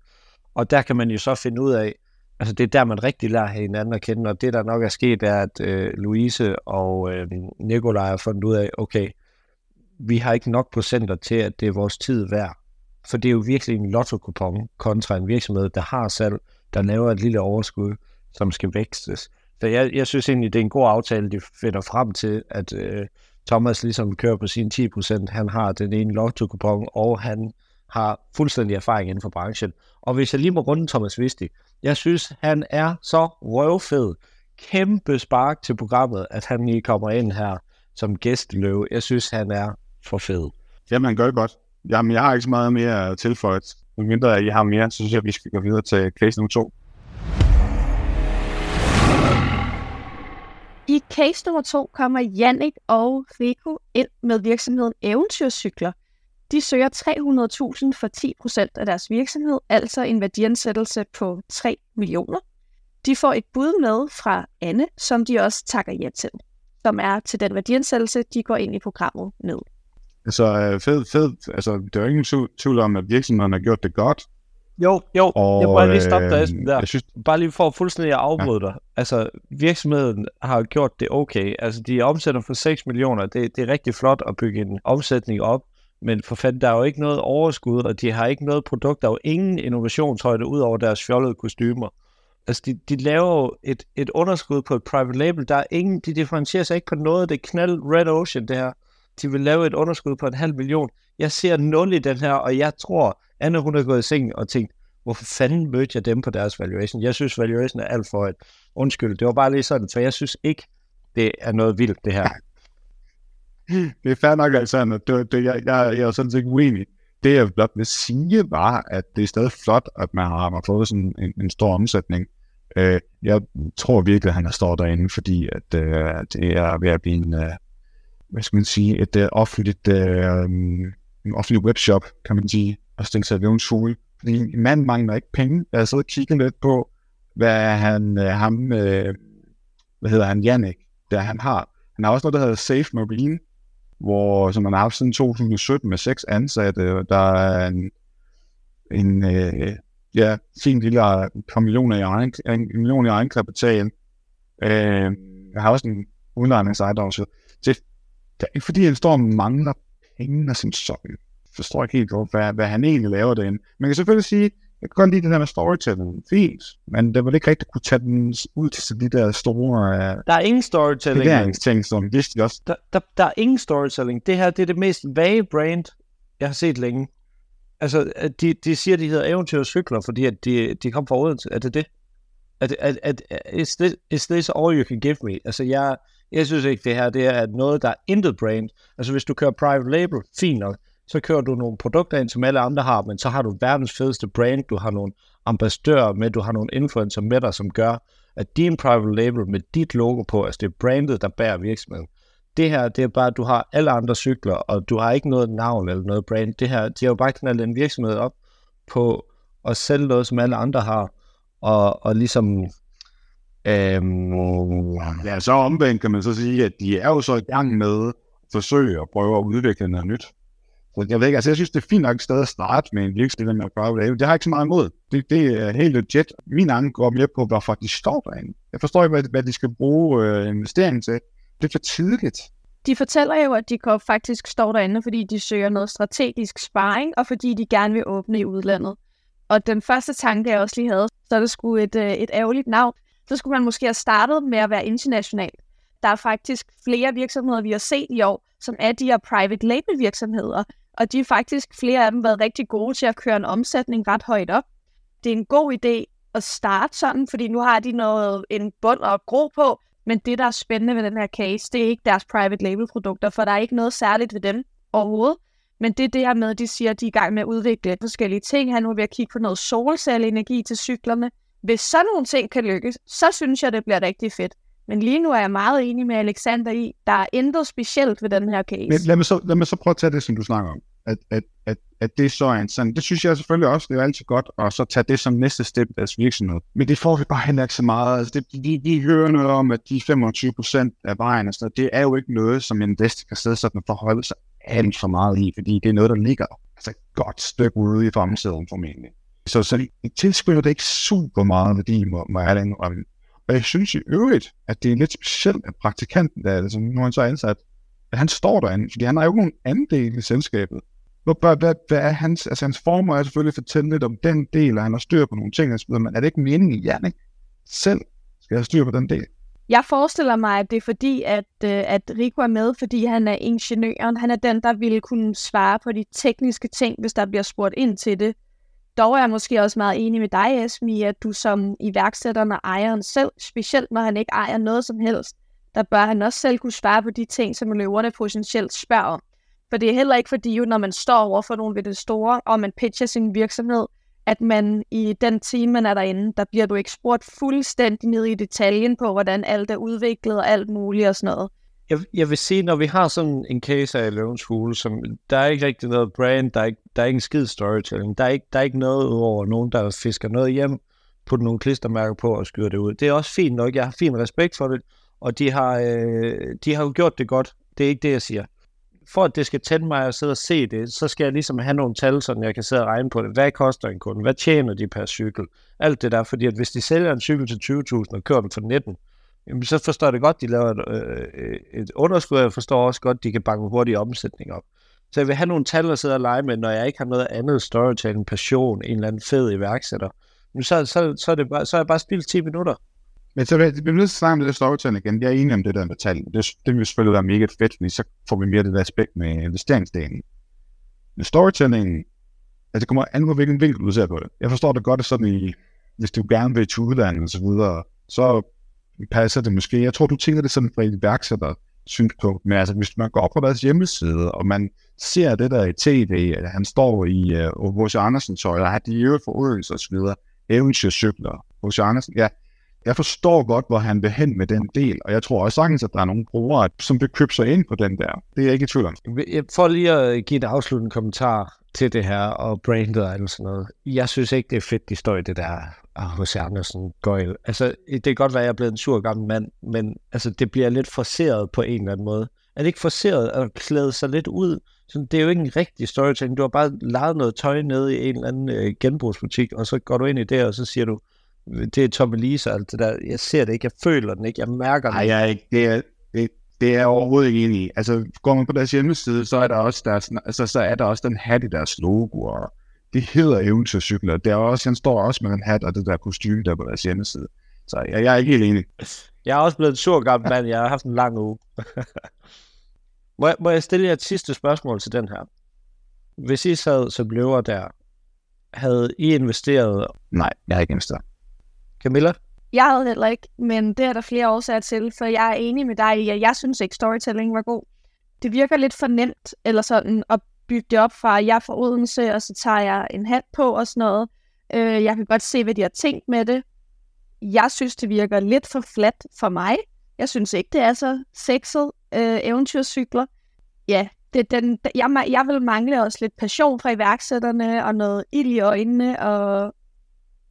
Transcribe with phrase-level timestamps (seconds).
[0.54, 1.94] og der kan man jo så finde ud af,
[2.40, 4.88] altså det er der, man rigtig lærer hinanden at kende, og det der nok er
[4.88, 7.26] sket, er, at øh, Louise og øh,
[7.60, 9.10] Nikolaj har fundet ud af, okay,
[9.98, 12.56] vi har ikke nok procenter til, at det er vores tid værd.
[13.10, 14.18] For det er jo virkelig en lotto
[14.78, 16.34] kontra en virksomhed, der har salg,
[16.74, 17.94] der laver et lille overskud,
[18.32, 19.30] som skal vækstes.
[19.62, 22.72] Så jeg, jeg synes egentlig, det er en god aftale, de finder frem til, at
[22.72, 23.06] øh,
[23.46, 25.26] Thomas ligesom kører på sine 10%.
[25.28, 26.46] Han har den ene lotto
[26.94, 27.52] og han
[27.90, 29.72] har fuldstændig erfaring inden for branchen.
[30.00, 31.48] Og hvis jeg lige må runde Thomas Visti,
[31.82, 34.14] jeg synes, han er så røvfed.
[34.58, 37.56] Kæmpe spark til programmet, at han lige kommer ind her
[37.94, 38.86] som gæstløve.
[38.90, 39.72] Jeg synes, han er
[40.06, 40.50] for fed.
[40.90, 41.52] Jamen, han gør det godt.
[41.88, 43.74] Jamen, jeg har ikke så meget mere tilføjet.
[43.96, 46.38] Men Mindre I har mere, så synes jeg, at vi skal gå videre til case
[46.38, 46.72] nummer 2.
[50.92, 55.92] I case nummer to kommer Jannik og Rico ind med virksomheden Eventyrcykler.
[56.50, 58.08] De søger 300.000 for
[58.64, 62.38] 10% af deres virksomhed, altså en værdiansættelse på 3 millioner.
[63.06, 66.30] De får et bud med fra Anne, som de også takker ja til,
[66.82, 69.58] som er til den værdiansættelse, de går ind i programmet med.
[70.24, 71.32] Altså, øh, fed, fed.
[71.54, 74.24] Altså, der er ingen tvivl om, at virksomheden har gjort det godt.
[74.78, 76.78] Jo, jo, og, jeg må lige stoppe dig øh, der.
[76.78, 77.04] Jeg synes...
[77.24, 78.66] Bare lige for fuldstændig at afbryde ja.
[78.66, 78.74] dig.
[78.96, 81.54] Altså, virksomheden har gjort det okay.
[81.58, 83.26] Altså, de omsætter for 6 millioner.
[83.26, 85.62] Det, det er rigtig flot at bygge en omsætning op.
[86.02, 89.02] Men for fanden, der er jo ikke noget overskud, og de har ikke noget produkt.
[89.02, 91.88] Der er jo ingen innovationshøjde ud over deres fjollede kostymer.
[92.46, 95.48] Altså, de, de laver jo et, et underskud på et private label.
[95.48, 97.28] Der er ingen, de differentierer sig ikke på noget.
[97.28, 98.72] Det er knald Red Ocean, det her.
[99.22, 100.88] De vil lave et underskud på en halv million.
[101.18, 104.36] Jeg ser nul i den her, og jeg tror, Anne, hun er gået i seng
[104.36, 104.72] og tænkt,
[105.04, 107.02] hvorfor fanden mødte jeg dem på deres valuation?
[107.02, 108.36] Jeg synes, valuation er alt for et
[108.74, 109.16] undskyld.
[109.16, 110.62] Det var bare lige sådan, for jeg synes ikke,
[111.16, 112.28] det er noget vildt, det her.
[114.04, 114.98] det er fair nok, altså.
[115.06, 116.86] Det, det, jeg, jeg, jeg er sådan set uenig.
[117.24, 120.56] Det jeg blot vil sige var, at det er stadig flot, at man har, man
[120.56, 122.26] har fået sådan en, en stor omsætning.
[122.76, 123.40] Øh, jeg
[123.76, 127.16] tror virkelig, at han har stået derinde, fordi at, øh, det er ved at blive
[127.16, 127.52] en, øh,
[128.28, 130.44] hvad skal man sige, et øh, offentligt, øh,
[131.24, 133.96] en offentlig webshop, kan man sige, og stænge sig ved en fugle.
[134.18, 135.64] Fordi mand mangler ikke penge.
[135.72, 136.90] Jeg har siddet og kigget lidt på,
[137.34, 139.14] hvad han, øh, ham, øh,
[140.00, 140.76] hvad hedder han, Jannik,
[141.10, 141.68] der han har.
[141.96, 143.38] Han har også noget, der hedder Safe Marine,
[144.00, 146.82] hvor, som han har haft siden 2017 med seks ansatte.
[147.08, 147.90] Der er en,
[148.92, 149.76] en øh,
[150.14, 151.00] ja, fin lille
[151.52, 153.90] par millioner i egen, en million i egen kapital.
[154.62, 155.16] Øh,
[155.54, 156.06] jeg har også en
[156.36, 157.24] udlejningsejendom, så
[157.64, 157.76] det,
[158.40, 159.72] det er ikke fordi, han står og mangler
[160.18, 160.96] penge af sin så
[161.56, 163.62] forstår ikke helt godt, hvad, hvad han egentlig laver derinde.
[163.80, 164.50] Man kan selvfølgelig sige,
[164.82, 167.80] jeg kan godt lide det der med storytelling, fint, men det var ikke rigtigt kunne
[167.80, 169.90] tage den ud til de der store...
[169.90, 171.54] Uh, der er ingen storytelling.
[171.60, 172.60] ting, som vidste også.
[172.66, 174.26] Der, der, der er ingen storytelling.
[174.26, 175.84] Det her, det er det mest vage brand,
[176.40, 177.08] jeg har set længe.
[177.80, 181.18] Altså, de, de siger, de hedder eventyr og cykler, fordi at de, de kom fra
[181.18, 181.48] Odense.
[181.52, 181.86] Er det det?
[182.60, 185.38] At, at, at, is, this, is this all you can give me?
[185.44, 185.96] Altså, jeg,
[186.32, 188.68] jeg synes ikke, det her det er noget, der er intet brand.
[188.98, 192.44] Altså, hvis du kører private label, fint nok så kører du nogle produkter ind, som
[192.44, 195.12] alle andre har, men så har du verdens fedeste brand, du har nogle
[195.46, 197.96] ambassadører med, du har nogle influencer med dig, som gør,
[198.36, 202.06] at din private label med dit logo på, altså det er brandet, der bærer virksomheden.
[202.56, 205.30] Det her, det er bare, at du har alle andre cykler, og du har ikke
[205.30, 206.54] noget navn eller noget brand.
[206.54, 208.32] Det her, de har jo bare knaldet en virksomhed op
[208.90, 209.24] på
[209.64, 211.12] at sælge noget, som alle andre har,
[211.60, 212.64] og, og ligesom
[213.66, 214.94] Øhm,
[215.24, 218.08] ja, så omvendt kan man så sige, at de er jo så i gang med
[218.08, 218.14] at
[218.52, 220.24] forsøge at prøve at udvikle noget nyt.
[220.94, 222.88] Så jeg ved ikke, altså jeg synes, det er fint nok et sted at starte
[222.92, 224.18] med en virksomhed med private label.
[224.18, 224.90] Det har jeg ikke så meget imod.
[225.12, 226.32] Det, det er helt legit.
[226.46, 228.54] Min anden går mere på, hvorfor de står derinde.
[228.72, 231.20] Jeg forstår ikke, hvad, hvad de skal bruge øh, investeringen til.
[231.60, 232.38] Det er for tidligt.
[232.86, 237.26] De fortæller jo, at de faktisk står derinde, fordi de søger noget strategisk sparring, og
[237.26, 238.94] fordi de gerne vil åbne i udlandet.
[239.48, 242.30] Og den første tanke, jeg også lige havde, så er det sgu et, øh, et
[242.32, 242.94] ærgerligt navn.
[243.28, 245.50] Så skulle man måske have startet med at være international.
[246.02, 249.66] Der er faktisk flere virksomheder, vi har set i år, som er de her private
[249.66, 250.64] label virksomheder,
[250.98, 254.08] og de er faktisk, flere af dem, været rigtig gode til at køre en omsætning
[254.08, 254.64] ret højt op.
[255.24, 259.00] Det er en god idé at starte sådan, fordi nu har de noget, en bund
[259.00, 262.02] og gro på, men det, der er spændende ved den her case, det er ikke
[262.04, 265.36] deres private label produkter, for der er ikke noget særligt ved dem overhovedet.
[265.80, 267.42] Men det er det her med, at de siger, at de er i gang med
[267.42, 268.72] at udvikle forskellige ting.
[268.72, 271.30] Han er ved at kigge på noget solcelleenergi til cyklerne.
[271.62, 274.54] Hvis sådan nogle ting kan lykkes, så synes jeg, det bliver rigtig fedt.
[274.88, 278.30] Men lige nu er jeg meget enig med Alexander i, der er intet specielt ved
[278.30, 278.88] den her case.
[278.88, 280.78] Men lad mig så, lad mig så prøve at tage det, som du snakker om.
[281.06, 283.98] At, at, at, at det så er en sådan, det synes jeg selvfølgelig også, det
[283.98, 286.60] er altid godt, at så tage det som næste step i deres virksomhed.
[286.74, 288.18] Men det får vi bare heller ikke så meget.
[288.18, 291.90] Altså det, de, de hører noget om, at de 25 procent af vejen, altså, det
[291.92, 295.08] er jo ikke noget, som en investor kan sidde sådan og forholde sig alt for
[295.08, 296.46] meget i, fordi det er noget, der ligger
[296.76, 299.10] altså et godt stykke ude i fremtiden formentlig.
[299.46, 303.04] Så, så det tilspiller det ikke super meget værdi, må, må jeg indrømme.
[303.48, 307.00] Og jeg synes i øvrigt, at det er lidt specielt, at praktikanten, der, altså, nu
[307.00, 307.56] er han så ansat,
[308.12, 310.80] at han står derinde, fordi han har jo ikke nogen anden i selskabet.
[311.24, 314.46] Hvad, hvad, hvad er hans, altså hans formål er selvfølgelig at fortælle lidt om den
[314.52, 317.14] del, og han har styr på nogle ting, men er det ikke meningen i Jannik
[317.66, 318.00] selv
[318.40, 319.26] skal have styr på den del?
[319.68, 323.28] Jeg forestiller mig, at det er fordi, at, øh, at Rico er med, fordi han
[323.28, 324.16] er ingeniøren.
[324.16, 327.74] Han er den, der ville kunne svare på de tekniske ting, hvis der bliver spurgt
[327.76, 328.36] ind til det.
[328.98, 332.60] Dog er jeg måske også meget enig med dig, Esmi, at du som iværksætteren og
[332.64, 335.36] ejeren selv, specielt når han ikke ejer noget som helst,
[335.74, 339.20] der bør han også selv kunne svare på de ting, som løverne potentielt spørger om.
[339.70, 341.96] For det er heller ikke fordi, jo, når man står over for nogen ved det
[341.96, 343.86] store, og man pitcher sin virksomhed,
[344.26, 348.24] at man i den time, man er derinde, der bliver du ikke spurgt fuldstændig ned
[348.24, 351.50] i detaljen på, hvordan alt er udviklet og alt muligt og sådan noget
[351.92, 354.92] jeg, jeg vil sige, når vi har sådan en case af Løvens Hule, som
[355.30, 358.18] der er ikke rigtig noget brand, der er ikke, der er ikke en skid storytelling,
[358.18, 360.78] der er ikke, der er ikke noget over nogen, der fisker noget hjem,
[361.26, 362.94] putter nogle klistermærker på og skyder det ud.
[362.94, 364.80] Det er også fint nok, jeg har fin respekt for det,
[365.20, 367.52] og de har, øh, de har jo gjort det godt.
[367.78, 368.44] Det er ikke det, jeg siger.
[369.08, 371.58] For at det skal tænde mig at sidde og se det, så skal jeg ligesom
[371.58, 373.30] have nogle tal, så jeg kan sidde og regne på det.
[373.32, 374.22] Hvad koster en kunde?
[374.22, 375.44] Hvad tjener de per cykel?
[375.78, 378.50] Alt det der, fordi at hvis de sælger en cykel til 20.000 og kører den
[378.50, 378.96] for 19,
[379.46, 382.52] jamen så forstår jeg det godt, de laver et, øh, øh, et underskud, og jeg
[382.52, 384.62] forstår også godt, de kan banke hurtig omsætning op.
[385.12, 387.04] Så jeg vil have nogle tal at sidde og lege med, når jeg ikke har
[387.04, 390.08] noget andet storytelling, passion, en eller anden fed iværksætter.
[390.54, 392.74] Men så, så, så, er, det bare, så er jeg bare spildt 10 minutter.
[393.34, 395.22] Men så bliver vi nødt til at snakke om det der storytelling igen.
[395.22, 396.16] Jeg er enig om det der med tal.
[396.34, 399.16] Det, det vil selvfølgelig være mega fedt, fordi så får vi mere det der aspekt
[399.16, 400.22] med investeringsdelen.
[401.16, 402.04] Men storytelling,
[402.74, 404.28] altså det kommer an på, hvilken vinkel du ser på det.
[404.40, 405.52] Jeg forstår det godt, at sådan i,
[405.96, 408.42] hvis du gerne vil til udlandet og så videre, så
[409.10, 409.82] passer det måske.
[409.82, 411.54] Jeg tror, du tænker det sådan fra et iværksætter
[411.86, 415.64] synspunkt, men altså hvis man går op på deres hjemmeside, og man ser det der
[415.64, 417.94] i tv, at han står i øh, uh, H.C.
[417.94, 420.14] Andersen tøj, og har de øvrigt for Odense og så videre,
[420.48, 421.78] eventyrcykler, H.C.
[421.78, 422.28] Andersen, ja,
[422.84, 425.82] jeg forstår godt, hvor han vil hen med den del, og jeg tror også sagtens,
[425.82, 428.22] at der er nogle brugere, som vil købe sig ind på den der.
[428.36, 428.94] Det er jeg ikke i tvivl om.
[429.54, 433.68] For lige at give et afsluttende kommentar til det her, og brandet og sådan noget.
[433.86, 435.58] Jeg synes ikke, det er fedt, de står i det der
[435.96, 437.36] ah, hos Andersen gøjl.
[437.44, 440.30] Altså, det kan godt være, at jeg er blevet en sur gammel mand, men altså,
[440.30, 442.28] det bliver lidt forceret på en eller anden måde.
[442.56, 444.58] Er det ikke forceret at klæde sig lidt ud?
[444.88, 446.36] Så det er jo ikke en rigtig storytelling.
[446.36, 449.78] Du har bare lavet noget tøj nede i en eller anden øh, genbrugsbutik, og så
[449.78, 451.00] går du ind i det, og så siger du,
[451.46, 452.96] det er Tommy Lise og alt det der.
[453.06, 454.96] Jeg ser det ikke, jeg føler den ikke, jeg mærker den.
[454.96, 455.46] Nej, jeg er ikke.
[455.50, 455.82] Det er,
[456.14, 456.30] det,
[456.60, 457.70] det er jeg overhovedet ikke enig i.
[457.76, 460.84] Altså, går man på deres hjemmeside, så er der også, deres, altså, så er der
[460.84, 462.52] også den hat i deres logo, og
[462.92, 464.16] det hedder eventyrcykler.
[464.16, 466.64] Der er også, han står også med en hat og det der kostume der på
[466.64, 467.26] deres hjemmeside.
[467.66, 468.64] Så jeg, jeg er ikke helt enig.
[469.24, 470.46] Jeg er også blevet en sur gammel mand.
[470.46, 471.38] Jeg har haft en lang uge.
[473.18, 475.28] må, jeg, må jeg stille jer et sidste spørgsmål til den her?
[476.16, 477.68] Hvis I sad som løver der,
[478.54, 479.86] havde I investeret?
[480.10, 481.02] Nej, jeg har ikke investeret.
[481.82, 482.12] Camilla?
[482.52, 485.66] Jeg havde heller ikke, men det er der flere årsager til, for jeg er enig
[485.66, 487.62] med dig i, at jeg synes ikke, storytelling var god.
[488.22, 491.40] Det virker lidt for nemt, eller sådan, at bygge det op fra, at jeg er
[491.40, 494.08] fra Odense, og så tager jeg en hat på og sådan noget.
[494.54, 496.42] Øh, jeg kan godt se, hvad de har tænkt med det.
[497.22, 499.56] Jeg synes, det virker lidt for flat for mig.
[499.98, 503.06] Jeg synes ikke, det er så sexet øh, eventyrcykler.
[503.68, 508.28] Ja, det, den, jeg, jeg vil mangle også lidt passion fra iværksætterne, og noget ild
[508.28, 509.54] i øjnene, og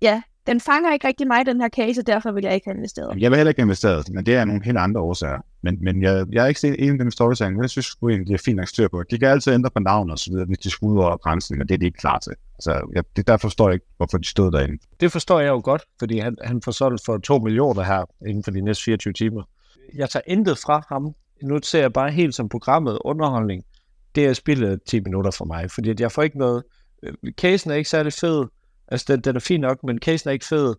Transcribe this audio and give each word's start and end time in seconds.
ja, 0.01 0.21
den 0.47 0.61
fanger 0.61 0.93
ikke 0.93 1.07
rigtig 1.07 1.27
mig, 1.27 1.45
den 1.45 1.61
her 1.61 1.69
case, 1.69 2.01
og 2.01 2.07
derfor 2.07 2.31
vil 2.31 2.43
jeg 2.43 2.53
ikke 2.53 2.67
have 2.67 2.77
investeret. 2.77 3.21
Jeg 3.21 3.31
vil 3.31 3.37
heller 3.37 3.49
ikke 3.49 3.61
have 3.61 3.65
investeret, 3.65 4.09
men 4.09 4.25
det 4.25 4.35
er 4.35 4.45
nogle 4.45 4.63
helt 4.63 4.77
andre 4.77 5.01
årsager. 5.01 5.39
Men, 5.61 5.77
men 5.81 6.03
jeg, 6.03 6.25
jeg 6.31 6.43
er 6.43 6.47
ikke 6.47 6.59
set 6.59 6.75
enig 6.79 6.91
med 6.91 6.99
den 6.99 7.11
storytelling, 7.11 7.55
men 7.55 7.61
jeg 7.61 7.69
synes 7.69 7.95
at 8.03 8.27
det 8.27 8.33
er 8.33 8.37
fint 8.45 8.57
nok 8.57 8.67
styr 8.67 8.87
på. 8.87 9.03
De 9.11 9.17
kan 9.17 9.27
altid 9.27 9.53
ændre 9.53 9.69
på 9.69 9.79
navn 9.79 10.09
og 10.09 10.19
så 10.19 10.31
videre, 10.31 10.45
hvis 10.45 10.57
de 10.57 10.69
skulle 10.69 10.93
ud 10.93 10.99
over 11.03 11.17
grænsen, 11.17 11.61
og 11.61 11.69
det 11.69 11.73
er 11.73 11.79
de 11.79 11.85
ikke 11.85 11.97
klar 11.97 12.19
til. 12.19 12.33
Altså, 12.55 12.89
jeg, 12.93 13.03
det, 13.15 13.27
der 13.27 13.37
forstår 13.37 13.67
jeg 13.67 13.73
ikke, 13.73 13.85
hvorfor 13.97 14.17
de 14.17 14.27
stod 14.27 14.51
derinde. 14.51 14.77
Det 14.99 15.11
forstår 15.11 15.39
jeg 15.39 15.49
jo 15.49 15.61
godt, 15.63 15.83
fordi 15.99 16.19
han, 16.19 16.37
han 16.43 16.61
får 16.61 16.71
solgt 16.71 17.05
for 17.05 17.17
2 17.17 17.37
millioner 17.37 17.83
her 17.83 18.05
inden 18.27 18.43
for 18.43 18.51
de 18.51 18.61
næste 18.61 18.83
24 18.83 19.13
timer. 19.13 19.43
Jeg 19.95 20.09
tager 20.09 20.23
intet 20.27 20.57
fra 20.57 20.83
ham. 20.89 21.15
Nu 21.43 21.59
ser 21.63 21.79
jeg 21.79 21.93
bare 21.93 22.11
helt 22.11 22.35
som 22.35 22.49
programmet 22.49 22.97
underholdning. 23.05 23.63
Det 24.15 24.25
er 24.25 24.33
spillet 24.33 24.83
10 24.83 24.99
minutter 24.99 25.31
for 25.31 25.45
mig, 25.45 25.71
fordi 25.71 25.93
jeg 25.99 26.11
får 26.11 26.21
ikke 26.21 26.37
noget... 26.37 26.63
Øh, 27.03 27.13
casen 27.31 27.71
er 27.71 27.75
ikke 27.75 27.89
særlig 27.89 28.13
fed, 28.13 28.45
Altså, 28.91 29.05
den, 29.09 29.21
den 29.21 29.35
er 29.35 29.39
fin 29.39 29.61
nok, 29.61 29.83
men 29.83 29.99
casen 29.99 30.29
er 30.29 30.33
ikke 30.33 30.45
fed. 30.45 30.75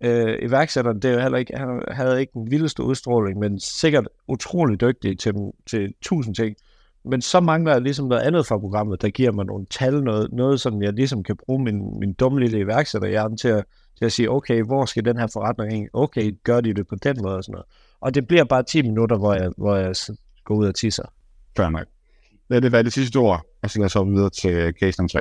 Øh, 0.00 0.38
iværksætteren, 0.42 0.96
det 0.96 1.10
er 1.10 1.14
jo 1.14 1.20
heller 1.20 1.38
ikke, 1.38 1.56
han 1.56 1.82
havde 1.88 2.20
ikke 2.20 2.32
den 2.34 2.50
vildeste 2.50 2.82
udstråling, 2.82 3.38
men 3.38 3.60
sikkert 3.60 4.08
utrolig 4.28 4.80
dygtig 4.80 5.18
til, 5.18 5.34
til 5.66 5.94
tusind 6.02 6.34
ting. 6.34 6.56
Men 7.04 7.22
så 7.22 7.40
mangler 7.40 7.72
jeg 7.72 7.82
ligesom 7.82 8.06
noget 8.06 8.22
andet 8.22 8.46
fra 8.46 8.58
programmet, 8.58 9.02
der 9.02 9.08
giver 9.08 9.32
mig 9.32 9.46
nogle 9.46 9.66
tal, 9.70 10.02
noget, 10.02 10.32
noget 10.32 10.60
som 10.60 10.82
jeg 10.82 10.92
ligesom 10.92 11.22
kan 11.22 11.36
bruge 11.36 11.64
min, 11.64 12.00
min 12.00 12.12
dumme 12.12 12.40
lille 12.40 12.58
iværksætterhjerne 12.58 13.36
til 13.36 13.48
at, 13.48 13.64
til 13.98 14.04
at 14.04 14.12
sige, 14.12 14.30
okay, 14.30 14.62
hvor 14.62 14.84
skal 14.84 15.04
den 15.04 15.18
her 15.18 15.26
forretning 15.32 15.72
hen? 15.72 15.88
Okay, 15.92 16.32
gør 16.44 16.60
de 16.60 16.74
det 16.74 16.86
på 16.88 16.94
den 16.94 17.16
måde 17.22 17.36
og 17.36 17.44
sådan 17.44 17.52
noget. 17.52 17.66
Og 18.00 18.14
det 18.14 18.26
bliver 18.28 18.44
bare 18.44 18.62
10 18.62 18.82
minutter, 18.82 19.16
hvor 19.16 19.34
jeg, 19.34 19.50
hvor 19.56 19.76
jeg 19.76 19.94
går 20.44 20.54
ud 20.54 20.66
og 20.66 20.74
tisser. 20.74 21.12
Fair 21.56 21.68
nok. 21.68 21.86
Lad 22.48 22.60
det 22.60 22.72
være 22.72 22.82
det 22.82 22.92
sidste 22.92 23.16
ord, 23.16 23.42
og 23.62 23.70
så 23.70 23.78
lad 23.78 23.96
os 23.96 24.06
videre 24.06 24.30
til 24.30 24.74
case 24.80 24.98
nummer 25.00 25.08
3. 25.08 25.20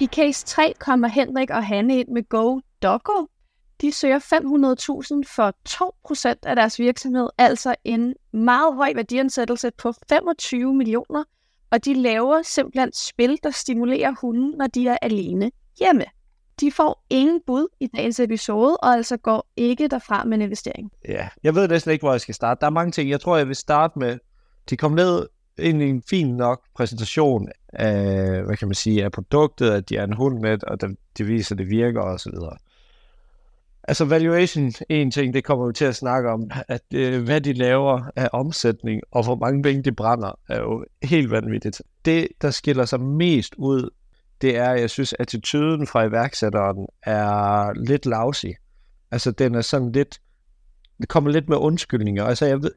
I 0.00 0.06
case 0.06 0.46
3 0.46 0.74
kommer 0.78 1.08
Henrik 1.08 1.50
og 1.50 1.66
Hanne 1.66 1.98
ind 1.98 2.08
med 2.08 2.28
Go 2.28 2.60
Doggo. 2.82 3.26
De 3.80 3.92
søger 3.92 4.18
500.000 4.18 5.34
for 5.36 5.54
2% 6.32 6.34
af 6.42 6.56
deres 6.56 6.78
virksomhed, 6.78 7.28
altså 7.38 7.74
en 7.84 8.14
meget 8.32 8.74
høj 8.74 8.92
værdiansættelse 8.94 9.70
på 9.78 9.92
25 10.08 10.74
millioner, 10.74 11.24
og 11.70 11.84
de 11.84 11.94
laver 11.94 12.42
simpelthen 12.42 12.92
spil, 12.92 13.38
der 13.42 13.50
stimulerer 13.50 14.14
hunden, 14.20 14.54
når 14.58 14.66
de 14.66 14.88
er 14.88 14.98
alene 15.02 15.50
hjemme. 15.78 16.04
De 16.60 16.72
får 16.72 17.04
ingen 17.10 17.40
bud 17.46 17.68
i 17.80 17.86
dagens 17.86 18.20
episode, 18.20 18.76
og 18.76 18.88
altså 18.88 19.16
går 19.16 19.46
ikke 19.56 19.88
derfra 19.88 20.24
med 20.24 20.34
en 20.34 20.42
investering. 20.42 20.90
Ja, 21.08 21.28
jeg 21.42 21.54
ved 21.54 21.68
næsten 21.68 21.92
ikke, 21.92 22.02
hvor 22.02 22.12
jeg 22.12 22.20
skal 22.20 22.34
starte. 22.34 22.60
Der 22.60 22.66
er 22.66 22.70
mange 22.70 22.92
ting. 22.92 23.10
Jeg 23.10 23.20
tror, 23.20 23.36
jeg 23.36 23.48
vil 23.48 23.56
starte 23.56 23.98
med, 23.98 24.18
de 24.70 24.76
kom 24.76 24.92
ned 24.92 25.26
egentlig 25.58 25.90
en 25.90 26.02
fin 26.02 26.36
nok 26.36 26.62
præsentation 26.74 27.48
af, 27.72 28.42
hvad 28.42 28.56
kan 28.56 28.68
man 28.68 28.74
sige, 28.74 29.04
af 29.04 29.12
produktet, 29.12 29.70
at 29.70 29.88
de 29.88 29.96
er 29.96 30.04
en 30.04 30.12
hund 30.12 30.40
med, 30.40 30.58
og 30.64 30.78
de 31.18 31.24
viser, 31.24 31.54
at 31.54 31.58
det 31.58 31.68
virker 31.68 32.00
og 32.00 32.20
så 32.20 32.30
videre. 32.30 32.56
Altså 33.88 34.04
valuation, 34.04 34.72
en 34.88 35.10
ting, 35.10 35.34
det 35.34 35.44
kommer 35.44 35.66
vi 35.66 35.72
til 35.72 35.84
at 35.84 35.96
snakke 35.96 36.30
om, 36.30 36.50
at 36.68 36.82
øh, 36.94 37.24
hvad 37.24 37.40
de 37.40 37.52
laver 37.52 38.02
af 38.16 38.28
omsætning, 38.32 39.02
og 39.10 39.24
hvor 39.24 39.34
mange 39.34 39.62
penge 39.62 39.82
de 39.82 39.92
brænder, 39.92 40.38
er 40.48 40.58
jo 40.60 40.84
helt 41.02 41.30
vanvittigt. 41.30 41.82
Det, 42.04 42.28
der 42.42 42.50
skiller 42.50 42.84
sig 42.84 43.00
mest 43.00 43.54
ud, 43.58 43.90
det 44.40 44.56
er, 44.56 44.70
jeg 44.70 44.90
synes, 44.90 45.14
attituden 45.18 45.86
fra 45.86 46.04
iværksætteren 46.04 46.86
er 47.02 47.72
lidt 47.72 48.06
lousy. 48.06 48.46
Altså, 49.10 49.30
den 49.30 49.54
er 49.54 49.60
sådan 49.60 49.92
lidt, 49.92 50.20
det 51.00 51.08
kommer 51.08 51.30
lidt 51.30 51.48
med 51.48 51.56
undskyldninger. 51.56 52.24
Altså, 52.24 52.46
jeg 52.46 52.62
ved, 52.62 52.70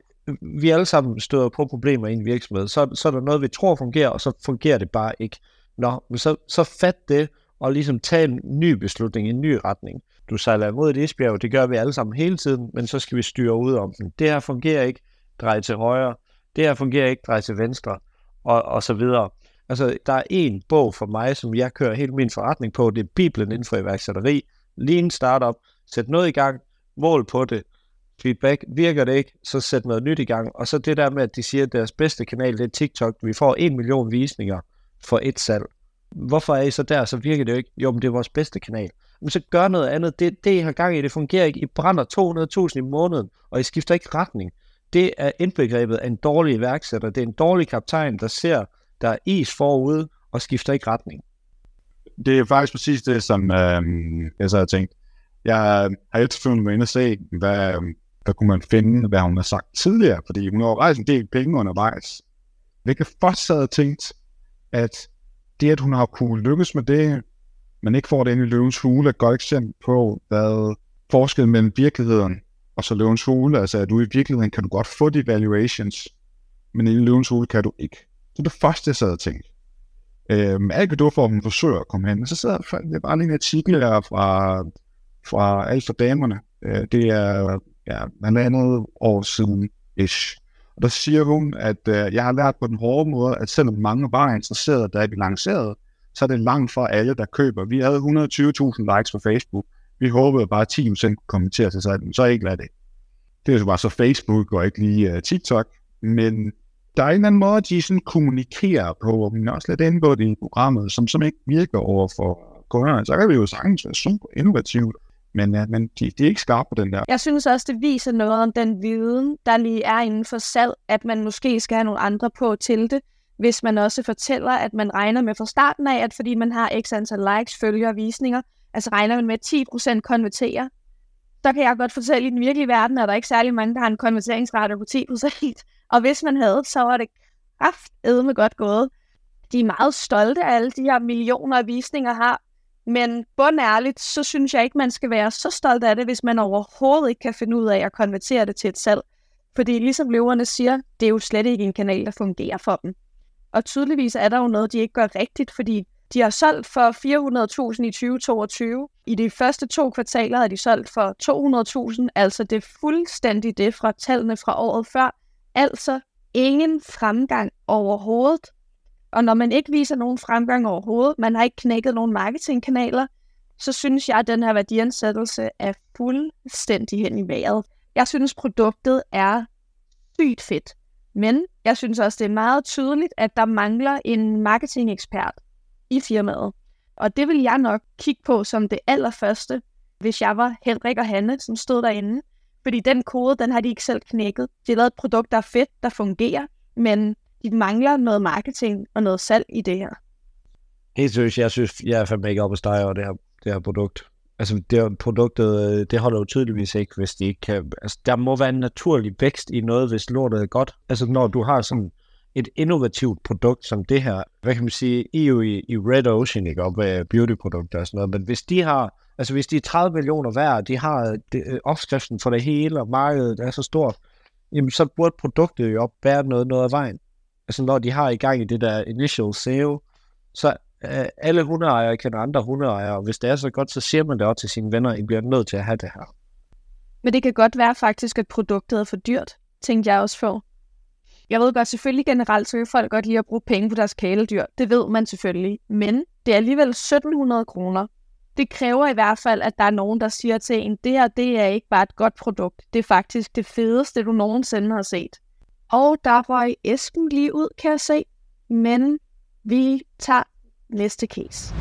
vi 0.61 0.69
alle 0.69 0.85
sammen 0.85 1.19
støder 1.19 1.49
på 1.49 1.65
problemer 1.65 2.07
i 2.07 2.13
en 2.13 2.25
virksomhed, 2.25 2.67
så, 2.67 2.89
så 2.93 3.07
er 3.07 3.11
der 3.11 3.21
noget, 3.21 3.41
vi 3.41 3.47
tror 3.47 3.75
fungerer, 3.75 4.09
og 4.09 4.21
så 4.21 4.31
fungerer 4.45 4.77
det 4.77 4.91
bare 4.91 5.13
ikke. 5.19 5.37
Nå, 5.77 6.03
men 6.09 6.17
så, 6.17 6.35
så 6.47 6.63
fat 6.63 6.95
det, 7.09 7.29
og 7.59 7.71
ligesom 7.71 7.99
tage 7.99 8.23
en 8.23 8.39
ny 8.43 8.71
beslutning, 8.71 9.29
en 9.29 9.41
ny 9.41 9.59
retning. 9.65 10.01
Du 10.29 10.37
sejler 10.37 10.67
imod 10.67 10.89
et 10.89 10.97
isbjerg, 10.97 11.41
det 11.41 11.51
gør 11.51 11.67
vi 11.67 11.75
alle 11.75 11.93
sammen 11.93 12.15
hele 12.15 12.37
tiden, 12.37 12.69
men 12.73 12.87
så 12.87 12.99
skal 12.99 13.17
vi 13.17 13.21
styre 13.21 13.55
ud 13.55 13.73
om 13.73 13.93
den. 13.97 14.13
Det 14.19 14.27
her 14.27 14.39
fungerer 14.39 14.83
ikke, 14.83 15.01
drej 15.41 15.59
til 15.59 15.75
højre. 15.75 16.15
Det 16.55 16.63
her 16.63 16.73
fungerer 16.73 17.07
ikke, 17.07 17.21
drej 17.27 17.41
til 17.41 17.57
venstre, 17.57 17.99
og, 18.43 18.61
og 18.61 18.83
så 18.83 18.93
videre. 18.93 19.29
Altså, 19.69 19.97
der 20.05 20.13
er 20.13 20.23
en 20.29 20.61
bog 20.69 20.95
for 20.95 21.05
mig, 21.05 21.37
som 21.37 21.55
jeg 21.55 21.73
kører 21.73 21.93
hele 21.93 22.11
min 22.11 22.29
forretning 22.29 22.73
på, 22.73 22.89
det 22.89 23.03
er 23.03 23.07
Bibelen 23.15 23.51
inden 23.51 23.65
for 23.65 23.77
iværksætteri. 23.77 24.41
Lean 24.75 25.09
startup, 25.09 25.55
sæt 25.85 26.09
noget 26.09 26.27
i 26.27 26.31
gang, 26.31 26.59
mål 26.97 27.25
på 27.25 27.45
det, 27.45 27.63
feedback. 28.21 28.65
Virker 28.67 29.05
det 29.05 29.15
ikke, 29.15 29.31
så 29.43 29.59
sæt 29.59 29.85
noget 29.85 30.03
nyt 30.03 30.19
i 30.19 30.25
gang. 30.25 30.55
Og 30.55 30.67
så 30.67 30.77
det 30.77 30.97
der 30.97 31.09
med, 31.09 31.23
at 31.23 31.35
de 31.35 31.43
siger, 31.43 31.63
at 31.63 31.71
deres 31.71 31.91
bedste 31.91 32.25
kanal, 32.25 32.57
det 32.57 32.63
er 32.63 32.67
TikTok. 32.67 33.15
Vi 33.23 33.33
får 33.33 33.55
en 33.55 33.77
million 33.77 34.11
visninger 34.11 34.59
for 35.03 35.19
et 35.23 35.39
salg. 35.39 35.63
Hvorfor 36.11 36.55
er 36.55 36.61
I 36.61 36.71
så 36.71 36.83
der? 36.83 37.05
Så 37.05 37.17
virker 37.17 37.43
det 37.43 37.51
jo 37.51 37.57
ikke. 37.57 37.71
Jo, 37.77 37.91
men 37.91 38.01
det 38.01 38.07
er 38.07 38.11
vores 38.11 38.29
bedste 38.29 38.59
kanal. 38.59 38.89
Men 39.21 39.29
så 39.29 39.41
gør 39.49 39.67
noget 39.67 39.87
andet. 39.87 40.19
Det, 40.19 40.43
det 40.43 40.51
I 40.51 40.57
har 40.57 40.71
gang 40.71 40.97
i, 40.97 41.01
det 41.01 41.11
fungerer 41.11 41.45
ikke. 41.45 41.59
I 41.59 41.65
brænder 41.65 42.05
200.000 42.73 42.77
i 42.77 42.81
måneden, 42.81 43.29
og 43.49 43.59
I 43.59 43.63
skifter 43.63 43.93
ikke 43.93 44.09
retning. 44.15 44.51
Det 44.93 45.13
er 45.17 45.31
indbegrebet 45.39 45.95
af 45.95 46.07
en 46.07 46.15
dårlig 46.15 46.55
iværksætter. 46.55 47.09
Det 47.09 47.23
er 47.23 47.27
en 47.27 47.31
dårlig 47.31 47.67
kaptajn, 47.67 48.17
der 48.17 48.27
ser, 48.27 48.65
der 49.01 49.09
er 49.09 49.17
is 49.25 49.55
forude, 49.57 50.09
og 50.31 50.41
skifter 50.41 50.73
ikke 50.73 50.87
retning. 50.87 51.23
Det 52.25 52.39
er 52.39 52.45
faktisk 52.45 52.73
præcis 52.73 53.01
det, 53.01 53.23
som 53.23 53.51
øh, 53.51 53.81
jeg 54.39 54.49
så 54.49 54.57
har 54.57 54.65
tænkt. 54.65 54.93
Jeg 55.45 55.57
har 55.57 55.91
efterfølgende 56.19 56.65
været 56.65 56.73
inde 56.73 56.83
og 56.83 56.87
se, 56.87 57.17
hvad, 57.39 57.75
øhm, 57.75 57.95
der 58.25 58.33
kunne 58.33 58.47
man 58.47 58.61
finde, 58.61 59.07
hvad 59.07 59.21
hun 59.21 59.37
har 59.37 59.43
sagt 59.43 59.75
tidligere, 59.75 60.21
fordi 60.25 60.49
hun 60.49 60.61
har 60.61 60.79
rejst 60.79 60.99
en 60.99 61.07
del 61.07 61.27
penge 61.27 61.57
undervejs. 61.57 62.21
Hvilket 62.83 63.07
først 63.21 63.47
havde 63.47 63.67
tænkt, 63.67 64.13
at 64.71 65.09
det, 65.59 65.71
at 65.71 65.79
hun 65.79 65.93
har 65.93 66.05
kunne 66.05 66.43
lykkes 66.43 66.75
med 66.75 66.83
det, 66.83 67.23
men 67.83 67.95
ikke 67.95 68.07
får 68.07 68.23
det 68.23 68.31
ind 68.31 68.41
i 68.41 68.45
løvens 68.45 68.77
hule, 68.79 69.07
er 69.07 69.09
et 69.09 69.17
godt 69.17 69.35
eksempel 69.35 69.73
på, 69.85 70.21
hvad 70.27 70.75
forskellen 71.11 71.51
mellem 71.51 71.71
virkeligheden 71.75 72.41
og 72.75 72.83
så 72.83 72.95
løvens 72.95 73.25
hule, 73.25 73.59
altså 73.59 73.77
at 73.77 73.89
du 73.89 74.01
i 74.01 74.07
virkeligheden 74.13 74.51
kan 74.51 74.63
du 74.63 74.69
godt 74.69 74.87
få 74.87 75.09
de 75.09 75.27
valuations, 75.27 76.07
men 76.73 76.87
i 76.87 76.93
løvens 76.93 77.29
hule 77.29 77.47
kan 77.47 77.63
du 77.63 77.71
ikke. 77.79 77.97
Så 78.35 78.41
det 78.41 78.51
første, 78.51 78.89
jeg 78.89 78.95
sad 78.95 79.11
og 79.11 79.19
tænkte. 79.19 79.49
Øhm, 80.31 80.71
alt 80.71 80.99
det 80.99 81.13
for, 81.13 81.23
at 81.23 81.29
hun 81.29 81.43
forsøger 81.43 81.79
at 81.79 81.87
komme 81.87 82.09
hen. 82.09 82.21
Og 82.21 82.27
så 82.27 82.35
sad 82.35 82.59
jeg 82.91 83.01
bare 83.01 83.17
lige 83.17 83.27
en 83.27 83.33
artikel 83.33 83.75
her 83.75 84.01
fra, 84.01 84.59
fra 85.27 85.69
alt 85.69 85.85
for 85.85 85.93
damerne. 85.93 86.39
Øh, 86.65 86.87
det 86.91 87.05
er 87.05 87.59
ja, 87.89 88.05
andet 88.23 88.85
år 89.01 89.21
siden 89.21 89.69
ish. 89.97 90.37
Og 90.75 90.81
der 90.81 90.87
siger 90.87 91.23
hun, 91.23 91.53
at 91.53 91.87
øh, 91.87 92.13
jeg 92.13 92.23
har 92.23 92.31
lært 92.31 92.55
på 92.59 92.67
den 92.67 92.77
hårde 92.77 93.09
måde, 93.09 93.37
at 93.37 93.49
selvom 93.49 93.73
mange 93.73 94.09
var 94.11 94.35
interesserede, 94.35 94.87
da 94.87 95.05
vi 95.05 95.15
lancerede, 95.15 95.75
så 96.13 96.25
er 96.25 96.27
det 96.27 96.39
langt 96.39 96.71
fra 96.71 96.91
alle, 96.91 97.13
der 97.13 97.25
køber. 97.25 97.65
Vi 97.65 97.79
havde 97.79 97.97
120.000 97.97 98.97
likes 98.97 99.11
på 99.11 99.19
Facebook. 99.19 99.65
Vi 99.99 100.09
håbede 100.09 100.47
bare, 100.47 100.61
at 100.61 100.79
10% 100.79 101.07
kunne 101.07 101.15
kommentere 101.27 101.69
til 101.69 101.81
sig, 101.81 101.99
så 102.13 102.25
ikke 102.25 102.45
lad 102.45 102.57
det. 102.57 102.67
Det 103.45 103.55
er 103.55 103.59
jo 103.59 103.65
bare 103.65 103.77
så 103.77 103.89
Facebook 103.89 104.53
og 104.53 104.65
ikke 104.65 104.79
lige 104.79 105.13
uh, 105.13 105.19
TikTok, 105.19 105.67
men 106.01 106.51
der 106.97 107.03
er 107.03 107.07
en 107.07 107.13
eller 107.13 107.27
anden 107.27 107.39
måde, 107.39 107.61
de 107.61 107.81
sådan 107.81 108.01
kommunikerer 108.05 108.93
på, 109.01 109.29
men 109.33 109.47
også 109.47 109.65
lidt 109.71 109.81
indgået 109.81 110.19
i 110.19 110.35
programmet, 110.39 110.91
som, 110.91 111.07
som 111.07 111.21
ikke 111.21 111.37
virker 111.47 111.77
over 111.77 112.07
for 112.15 112.39
kunderne. 112.69 113.05
Så 113.05 113.17
kan 113.17 113.29
vi 113.29 113.33
jo 113.33 113.45
sagtens 113.45 113.85
være 113.85 113.93
super 113.93 114.27
innovativt, 114.37 114.95
men, 115.33 115.53
ja, 115.53 115.65
men 115.65 115.87
de, 115.99 116.11
de 116.11 116.23
er 116.23 116.27
ikke 116.27 116.41
skarpe 116.41 116.67
på 116.75 116.83
den 116.83 116.93
der. 116.93 117.03
Jeg 117.07 117.19
synes 117.19 117.45
også, 117.45 117.65
det 117.69 117.81
viser 117.81 118.11
noget 118.11 118.43
om 118.43 118.53
den 118.53 118.81
viden, 118.81 119.37
der 119.45 119.57
lige 119.57 119.83
er 119.83 119.99
inden 119.99 120.25
for 120.25 120.37
salg, 120.37 120.73
at 120.87 121.05
man 121.05 121.23
måske 121.23 121.59
skal 121.59 121.75
have 121.75 121.83
nogle 121.83 121.99
andre 121.99 122.29
på 122.39 122.55
til 122.55 122.91
det, 122.91 123.01
hvis 123.37 123.63
man 123.63 123.77
også 123.77 124.03
fortæller, 124.03 124.51
at 124.51 124.73
man 124.73 124.93
regner 124.93 125.21
med 125.21 125.35
fra 125.35 125.45
starten 125.45 125.87
af, 125.87 126.03
at 126.03 126.13
fordi 126.13 126.35
man 126.35 126.51
har 126.51 126.71
x 126.85 126.93
antal 126.93 127.19
likes, 127.19 127.57
følgere 127.59 127.89
og 127.89 127.95
visninger, 127.95 128.41
altså 128.73 128.89
regner 128.93 129.15
man 129.15 129.25
med, 129.25 129.35
at 129.53 129.95
10% 129.97 129.99
konverterer, 129.99 130.69
så 131.45 131.53
kan 131.53 131.63
jeg 131.63 131.75
godt 131.77 131.91
fortælle, 131.91 132.27
at 132.27 132.31
i 132.31 132.35
den 132.35 132.39
virkelige 132.39 132.67
verden 132.67 132.97
er 132.97 133.05
der 133.05 133.13
ikke 133.13 133.27
særlig 133.27 133.53
mange, 133.53 133.73
der 133.73 133.79
har 133.79 133.87
en 133.87 133.97
konverteringsrate 133.97 134.77
på 134.77 134.85
10%. 134.95 135.53
Og 135.93 136.01
hvis 136.01 136.23
man 136.23 136.37
havde, 136.37 136.61
så 136.65 136.81
var 136.81 136.97
det 136.97 137.07
kraftedme 137.61 138.33
godt 138.33 138.57
gået. 138.57 138.89
De 139.51 139.59
er 139.59 139.65
meget 139.65 139.93
stolte 139.93 140.43
af 140.43 140.55
alle 140.55 140.71
de 140.71 140.81
her 140.81 140.99
millioner 140.99 141.57
af 141.57 141.67
visninger 141.67 142.13
har, 142.13 142.41
men 142.89 143.25
bundærligt, 143.37 143.99
så 143.99 144.23
synes 144.23 144.53
jeg 144.53 144.63
ikke, 144.63 144.77
man 144.77 144.91
skal 144.91 145.09
være 145.09 145.31
så 145.31 145.49
stolt 145.49 145.83
af 145.83 145.95
det, 145.95 146.05
hvis 146.05 146.23
man 146.23 146.39
overhovedet 146.39 147.09
ikke 147.09 147.19
kan 147.19 147.33
finde 147.33 147.57
ud 147.57 147.67
af 147.67 147.77
at 147.77 147.91
konvertere 147.91 148.45
det 148.45 148.55
til 148.55 148.67
et 148.67 148.77
salg. 148.77 149.01
Fordi 149.55 149.79
ligesom 149.79 150.09
løverne 150.09 150.45
siger, 150.45 150.77
det 150.99 151.05
er 151.05 151.09
jo 151.09 151.19
slet 151.19 151.45
ikke 151.45 151.63
en 151.63 151.73
kanal, 151.73 152.05
der 152.05 152.11
fungerer 152.11 152.57
for 152.57 152.79
dem. 152.83 152.95
Og 153.51 153.65
tydeligvis 153.65 154.15
er 154.15 154.29
der 154.29 154.37
jo 154.37 154.47
noget, 154.47 154.71
de 154.71 154.79
ikke 154.79 154.93
gør 154.93 155.07
rigtigt, 155.15 155.51
fordi 155.51 155.87
de 156.13 156.21
har 156.21 156.29
solgt 156.29 156.67
for 156.67 156.91
400.000 156.91 157.83
i 157.83 157.91
2022. 157.91 158.87
I 159.05 159.15
de 159.15 159.29
første 159.29 159.67
to 159.67 159.89
kvartaler 159.89 160.37
har 160.37 160.47
de 160.47 160.57
solgt 160.57 160.89
for 160.89 161.15
200.000, 162.01 162.07
altså 162.15 162.43
det 162.43 162.55
er 162.55 162.67
fuldstændig 162.79 163.57
det 163.57 163.75
fra 163.75 163.91
tallene 163.91 164.37
fra 164.37 164.61
året 164.61 164.87
før. 164.87 165.15
Altså 165.55 165.99
ingen 166.33 166.81
fremgang 166.81 167.51
overhovedet. 167.67 168.45
Og 169.11 169.23
når 169.23 169.33
man 169.33 169.51
ikke 169.51 169.71
viser 169.71 169.95
nogen 169.95 170.17
fremgang 170.17 170.67
overhovedet, 170.67 171.15
man 171.17 171.35
har 171.35 171.43
ikke 171.43 171.55
knækket 171.55 171.95
nogen 171.95 172.13
marketingkanaler, 172.13 173.07
så 173.59 173.71
synes 173.71 174.09
jeg, 174.09 174.17
at 174.17 174.27
den 174.27 174.43
her 174.43 174.53
værdiansættelse 174.53 175.49
er 175.59 175.73
fuldstændig 175.97 176.99
hen 176.99 177.17
i 177.17 177.27
vejret. 177.27 177.65
Jeg 177.95 178.07
synes, 178.07 178.33
produktet 178.33 179.03
er 179.11 179.45
sygt 180.19 180.41
fedt. 180.41 180.73
Men 181.13 181.45
jeg 181.65 181.77
synes 181.77 181.99
også, 181.99 182.15
det 182.19 182.25
er 182.25 182.33
meget 182.33 182.65
tydeligt, 182.65 183.13
at 183.17 183.37
der 183.37 183.45
mangler 183.45 183.99
en 184.05 184.41
marketingekspert 184.41 185.33
i 185.89 185.99
firmaet. 185.99 186.53
Og 186.95 187.17
det 187.17 187.27
vil 187.27 187.41
jeg 187.41 187.57
nok 187.57 187.81
kigge 187.97 188.21
på 188.25 188.43
som 188.43 188.69
det 188.69 188.79
allerførste, 188.87 189.61
hvis 189.99 190.21
jeg 190.21 190.37
var 190.37 190.55
Henrik 190.65 190.97
og 190.97 191.07
Hanne, 191.07 191.39
som 191.39 191.55
stod 191.55 191.81
derinde. 191.81 192.21
Fordi 192.63 192.79
den 192.79 193.03
kode, 193.03 193.35
den 193.35 193.51
har 193.51 193.61
de 193.61 193.69
ikke 193.69 193.83
selv 193.83 194.01
knækket. 194.01 194.47
De 194.67 194.71
har 194.71 194.75
lavet 194.75 194.87
et 194.87 194.93
produkt, 194.97 195.31
der 195.31 195.37
er 195.37 195.41
fedt, 195.41 195.69
der 195.83 195.89
fungerer, 195.89 196.47
men 196.75 197.15
de 197.43 197.55
mangler 197.55 197.97
noget 197.97 198.21
marketing 198.21 198.85
og 198.93 199.03
noget 199.03 199.19
salg 199.19 199.45
i 199.49 199.61
det 199.61 199.77
her. 199.77 199.89
Helt 200.97 201.13
seriøst, 201.13 201.37
jeg 201.37 201.51
synes, 201.51 201.81
jeg 201.85 202.01
er 202.01 202.05
fandme 202.05 202.29
ikke 202.29 202.43
op 202.43 202.51
at 202.51 202.57
stege 202.57 202.83
over 202.83 202.93
det 202.93 203.05
her, 203.05 203.13
det 203.43 203.53
her 203.53 203.59
produkt. 203.59 204.03
Altså, 204.39 204.61
det 204.69 204.81
her 204.81 204.89
produktet, 204.99 205.79
øh, 205.79 205.85
det 205.91 205.99
holder 205.99 206.19
jo 206.19 206.25
tydeligvis 206.25 206.75
ikke, 206.75 206.93
hvis 206.97 207.15
de 207.15 207.25
ikke 207.25 207.41
kan... 207.41 207.71
Altså, 207.81 207.99
der 208.05 208.15
må 208.15 208.35
være 208.35 208.49
en 208.49 208.59
naturlig 208.59 209.15
vækst 209.19 209.49
i 209.49 209.61
noget, 209.61 209.89
hvis 209.89 210.09
lortet 210.09 210.41
er 210.41 210.45
godt. 210.45 210.75
Altså, 210.89 211.05
når 211.05 211.27
du 211.27 211.43
har 211.43 211.61
sådan 211.61 211.91
et 212.35 212.49
innovativt 212.55 213.23
produkt 213.23 213.65
som 213.65 213.85
det 213.85 214.01
her, 214.01 214.23
hvad 214.41 214.53
kan 214.53 214.63
man 214.63 214.69
sige, 214.69 215.05
I 215.13 215.21
er 215.21 215.25
jo 215.25 215.41
i, 215.41 215.63
i 215.67 215.77
Red 215.77 216.07
Ocean, 216.07 216.47
ikke, 216.47 216.63
op 216.63 216.77
med 216.77 217.05
beautyprodukter 217.05 217.79
og 217.79 217.87
sådan 217.87 217.97
noget, 217.97 218.09
men 218.09 218.21
hvis 218.21 218.41
de 218.41 218.61
har, 218.61 218.93
altså 219.17 219.33
hvis 219.33 219.47
de 219.47 219.55
er 219.55 219.61
30 219.61 219.95
millioner 219.95 220.31
værd, 220.31 220.65
de 220.65 220.77
har 220.77 221.17
det, 221.31 221.43
øh, 221.47 221.59
opskriften 221.63 222.19
for 222.19 222.29
det 222.29 222.41
hele, 222.41 222.79
og 222.79 222.89
markedet 222.89 223.39
er 223.39 223.51
så 223.51 223.61
stort, 223.61 223.95
jamen 224.51 224.71
så 224.71 224.85
burde 224.95 225.15
produktet 225.19 225.73
jo 225.73 225.83
op 225.83 225.91
være 226.03 226.23
noget, 226.23 226.47
noget 226.47 226.63
af 226.63 226.71
vejen. 226.71 226.99
Altså 227.49 227.63
når 227.63 227.79
de 227.79 227.91
har 227.91 228.09
i 228.09 228.17
gang 228.17 228.41
i 228.41 228.43
det 228.43 228.61
der 228.61 228.83
initial 228.83 229.33
sale, 229.33 229.77
så 230.33 230.55
øh, 230.85 231.05
alle 231.17 231.43
hundeejere 231.43 231.97
kender 231.97 232.19
andre 232.19 232.43
hundeejere, 232.43 232.95
og 232.95 233.03
hvis 233.03 233.19
det 233.19 233.29
er 233.29 233.35
så 233.35 233.49
godt, 233.49 233.71
så 233.71 233.81
siger 233.81 234.03
man 234.03 234.19
det 234.19 234.27
også 234.27 234.39
til 234.39 234.49
sine 234.49 234.71
venner, 234.71 234.93
I 234.93 235.03
bliver 235.03 235.21
nødt 235.21 235.47
til 235.47 235.57
at 235.57 235.63
have 235.63 235.77
det 235.77 235.89
her. 235.93 236.15
Men 237.03 237.13
det 237.13 237.23
kan 237.23 237.33
godt 237.33 237.57
være 237.57 237.75
faktisk, 237.75 238.17
at 238.19 238.27
produktet 238.27 238.79
er 238.79 238.83
for 238.83 238.95
dyrt, 238.95 239.37
tænkte 239.61 239.91
jeg 239.91 240.01
også 240.01 240.17
for. 240.17 240.45
Jeg 241.29 241.39
ved 241.39 241.53
godt, 241.53 241.67
selvfølgelig 241.67 242.05
generelt, 242.05 242.49
så 242.49 242.57
vil 242.57 242.65
folk 242.65 242.91
godt 242.91 243.05
lide 243.05 243.19
at 243.19 243.25
bruge 243.25 243.41
penge 243.47 243.69
på 243.69 243.75
deres 243.75 243.93
kæledyr. 243.93 244.45
Det 244.57 244.69
ved 244.69 244.89
man 244.89 245.05
selvfølgelig. 245.05 245.59
Men 245.69 246.03
det 246.25 246.31
er 246.31 246.37
alligevel 246.37 246.69
1700 246.69 247.45
kroner. 247.45 247.87
Det 248.37 248.49
kræver 248.49 248.87
i 248.87 248.93
hvert 248.93 249.19
fald, 249.19 249.41
at 249.41 249.57
der 249.57 249.63
er 249.63 249.71
nogen, 249.71 250.01
der 250.01 250.07
siger 250.07 250.37
til 250.37 250.59
en, 250.59 250.77
det 250.83 250.91
her, 250.91 251.07
det 251.07 251.39
er 251.39 251.45
ikke 251.45 251.67
bare 251.69 251.83
et 251.83 251.95
godt 251.95 252.15
produkt. 252.15 252.61
Det 252.73 252.79
er 252.79 252.83
faktisk 252.83 253.35
det 253.35 253.45
fedeste, 253.45 254.03
du 254.03 254.11
nogensinde 254.11 254.75
har 254.75 254.81
set. 254.81 255.19
Og 255.71 255.97
der 256.03 256.21
røg 256.21 256.55
æsken 256.63 257.09
lige 257.09 257.35
ud, 257.35 257.47
kan 257.57 257.71
jeg 257.71 257.79
se. 257.79 258.05
Men 258.49 258.99
vi 259.43 259.81
tager 259.99 260.23
næste 260.69 261.07
case. 261.07 261.55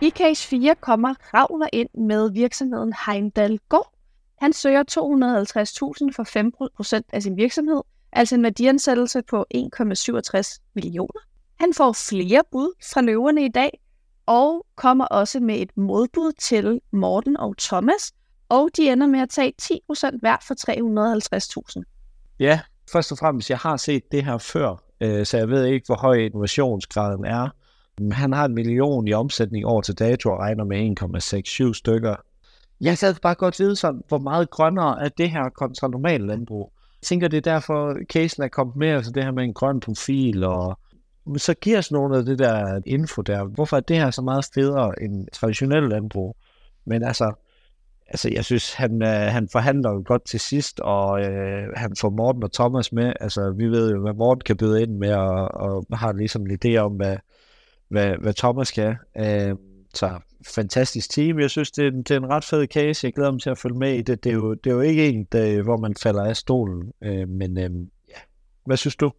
I 0.00 0.10
case 0.10 0.48
4 0.48 0.74
kommer 0.74 1.14
Ravner 1.34 1.68
ind 1.72 1.88
med 1.94 2.30
virksomheden 2.32 2.94
Heimdall 3.06 3.58
Gård, 3.68 3.96
han 4.40 4.52
søger 4.52 4.82
250.000 4.82 6.12
for 6.16 6.98
5% 6.98 7.02
af 7.12 7.22
sin 7.22 7.36
virksomhed, 7.36 7.80
altså 8.12 8.34
en 8.34 8.42
værdiansættelse 8.42 9.22
på 9.22 9.44
1,67 9.54 10.58
millioner. 10.74 11.20
Han 11.60 11.74
får 11.74 11.92
flere 11.92 12.42
bud 12.52 12.72
fra 12.92 13.00
løverne 13.00 13.44
i 13.44 13.48
dag, 13.48 13.80
og 14.26 14.66
kommer 14.74 15.04
også 15.04 15.40
med 15.40 15.60
et 15.60 15.76
modbud 15.76 16.32
til 16.32 16.80
Morten 16.92 17.36
og 17.36 17.56
Thomas, 17.58 18.12
og 18.48 18.68
de 18.76 18.90
ender 18.92 19.06
med 19.06 19.20
at 19.20 19.28
tage 19.28 19.52
10% 19.62 20.18
hver 20.20 20.36
for 20.46 20.54
350.000. 21.78 21.82
Ja, 22.38 22.60
først 22.92 23.12
og 23.12 23.18
fremmest, 23.18 23.50
jeg 23.50 23.58
har 23.58 23.76
set 23.76 24.12
det 24.12 24.24
her 24.24 24.38
før, 24.38 24.82
øh, 25.00 25.26
så 25.26 25.38
jeg 25.38 25.48
ved 25.48 25.64
ikke, 25.64 25.86
hvor 25.86 25.96
høj 25.96 26.16
innovationsgraden 26.16 27.24
er. 27.24 27.48
Han 28.12 28.32
har 28.32 28.44
en 28.44 28.54
million 28.54 29.08
i 29.08 29.12
omsætning 29.12 29.66
over 29.66 29.82
til 29.82 29.94
dato 29.94 30.30
og 30.30 30.38
regner 30.38 30.64
med 30.64 30.96
1,67 31.70 31.72
stykker 31.72 32.16
jeg 32.80 32.98
sad 32.98 33.14
bare 33.22 33.34
godt 33.34 33.58
vide, 33.58 33.76
sådan, 33.76 34.02
hvor 34.08 34.18
meget 34.18 34.50
grønnere 34.50 35.04
er 35.04 35.08
det 35.08 35.30
her 35.30 35.48
kontra 35.48 35.88
normal 35.88 36.20
landbrug. 36.20 36.72
Jeg 37.02 37.06
tænker, 37.06 37.28
det 37.28 37.36
er 37.36 37.52
derfor, 37.52 37.96
casen 38.12 38.42
er 38.42 38.48
kommet 38.48 38.76
med, 38.76 38.88
altså 38.88 39.10
det 39.10 39.24
her 39.24 39.30
med 39.30 39.44
en 39.44 39.54
grøn 39.54 39.80
profil, 39.80 40.44
og 40.44 40.78
så 41.36 41.54
giver 41.54 41.78
os 41.78 41.90
nogle 41.90 42.18
af 42.18 42.24
det 42.24 42.38
der 42.38 42.80
info 42.86 43.22
der. 43.22 43.44
Hvorfor 43.44 43.76
er 43.76 43.80
det 43.80 43.96
her 43.96 44.10
så 44.10 44.22
meget 44.22 44.48
federe 44.54 45.02
end 45.02 45.26
traditionel 45.32 45.82
landbrug? 45.82 46.36
Men 46.84 47.02
altså, 47.02 47.32
altså 48.08 48.30
jeg 48.32 48.44
synes, 48.44 48.74
han, 48.74 49.02
øh, 49.02 49.08
han 49.08 49.48
forhandler 49.52 49.90
jo 49.90 50.02
godt 50.06 50.24
til 50.24 50.40
sidst, 50.40 50.80
og 50.80 51.20
øh, 51.20 51.68
han 51.76 51.96
får 52.00 52.10
Morten 52.10 52.42
og 52.42 52.52
Thomas 52.52 52.92
med. 52.92 53.12
Altså, 53.20 53.50
vi 53.50 53.66
ved 53.66 53.92
jo, 53.92 54.00
hvad 54.00 54.14
Morten 54.14 54.42
kan 54.46 54.56
byde 54.56 54.82
ind 54.82 54.96
med, 54.96 55.14
og, 55.14 55.54
og 55.54 55.98
har 55.98 56.12
ligesom 56.12 56.46
en 56.46 56.58
idé 56.64 56.76
om, 56.76 56.92
hvad, 56.92 57.16
hvad, 57.88 58.14
hvad 58.20 58.34
Thomas 58.34 58.70
kan. 58.70 58.94
Øh, 59.18 59.56
så 59.94 60.10
fantastisk 60.46 61.10
team. 61.10 61.40
Jeg 61.40 61.50
synes, 61.50 61.70
det 61.70 61.86
er, 61.86 61.90
det 61.90 62.10
er 62.10 62.16
en 62.16 62.28
ret 62.30 62.44
fed 62.44 62.66
case. 62.66 63.06
Jeg 63.06 63.12
glæder 63.12 63.30
mig 63.30 63.42
til 63.42 63.50
at 63.50 63.58
følge 63.58 63.78
med 63.78 63.94
i 63.94 64.02
det. 64.02 64.24
Det 64.24 64.30
er 64.30 64.34
jo, 64.34 64.54
det 64.54 64.70
er 64.70 64.74
jo 64.74 64.80
ikke 64.80 65.08
en, 65.08 65.24
der, 65.32 65.62
hvor 65.62 65.76
man 65.76 65.94
falder 66.02 66.24
af 66.24 66.36
stolen. 66.36 66.92
Øh, 67.04 67.28
men 67.28 67.58
øh, 67.58 67.70
ja, 68.08 68.20
hvad 68.66 68.76
synes 68.76 68.96
du? 68.96 69.10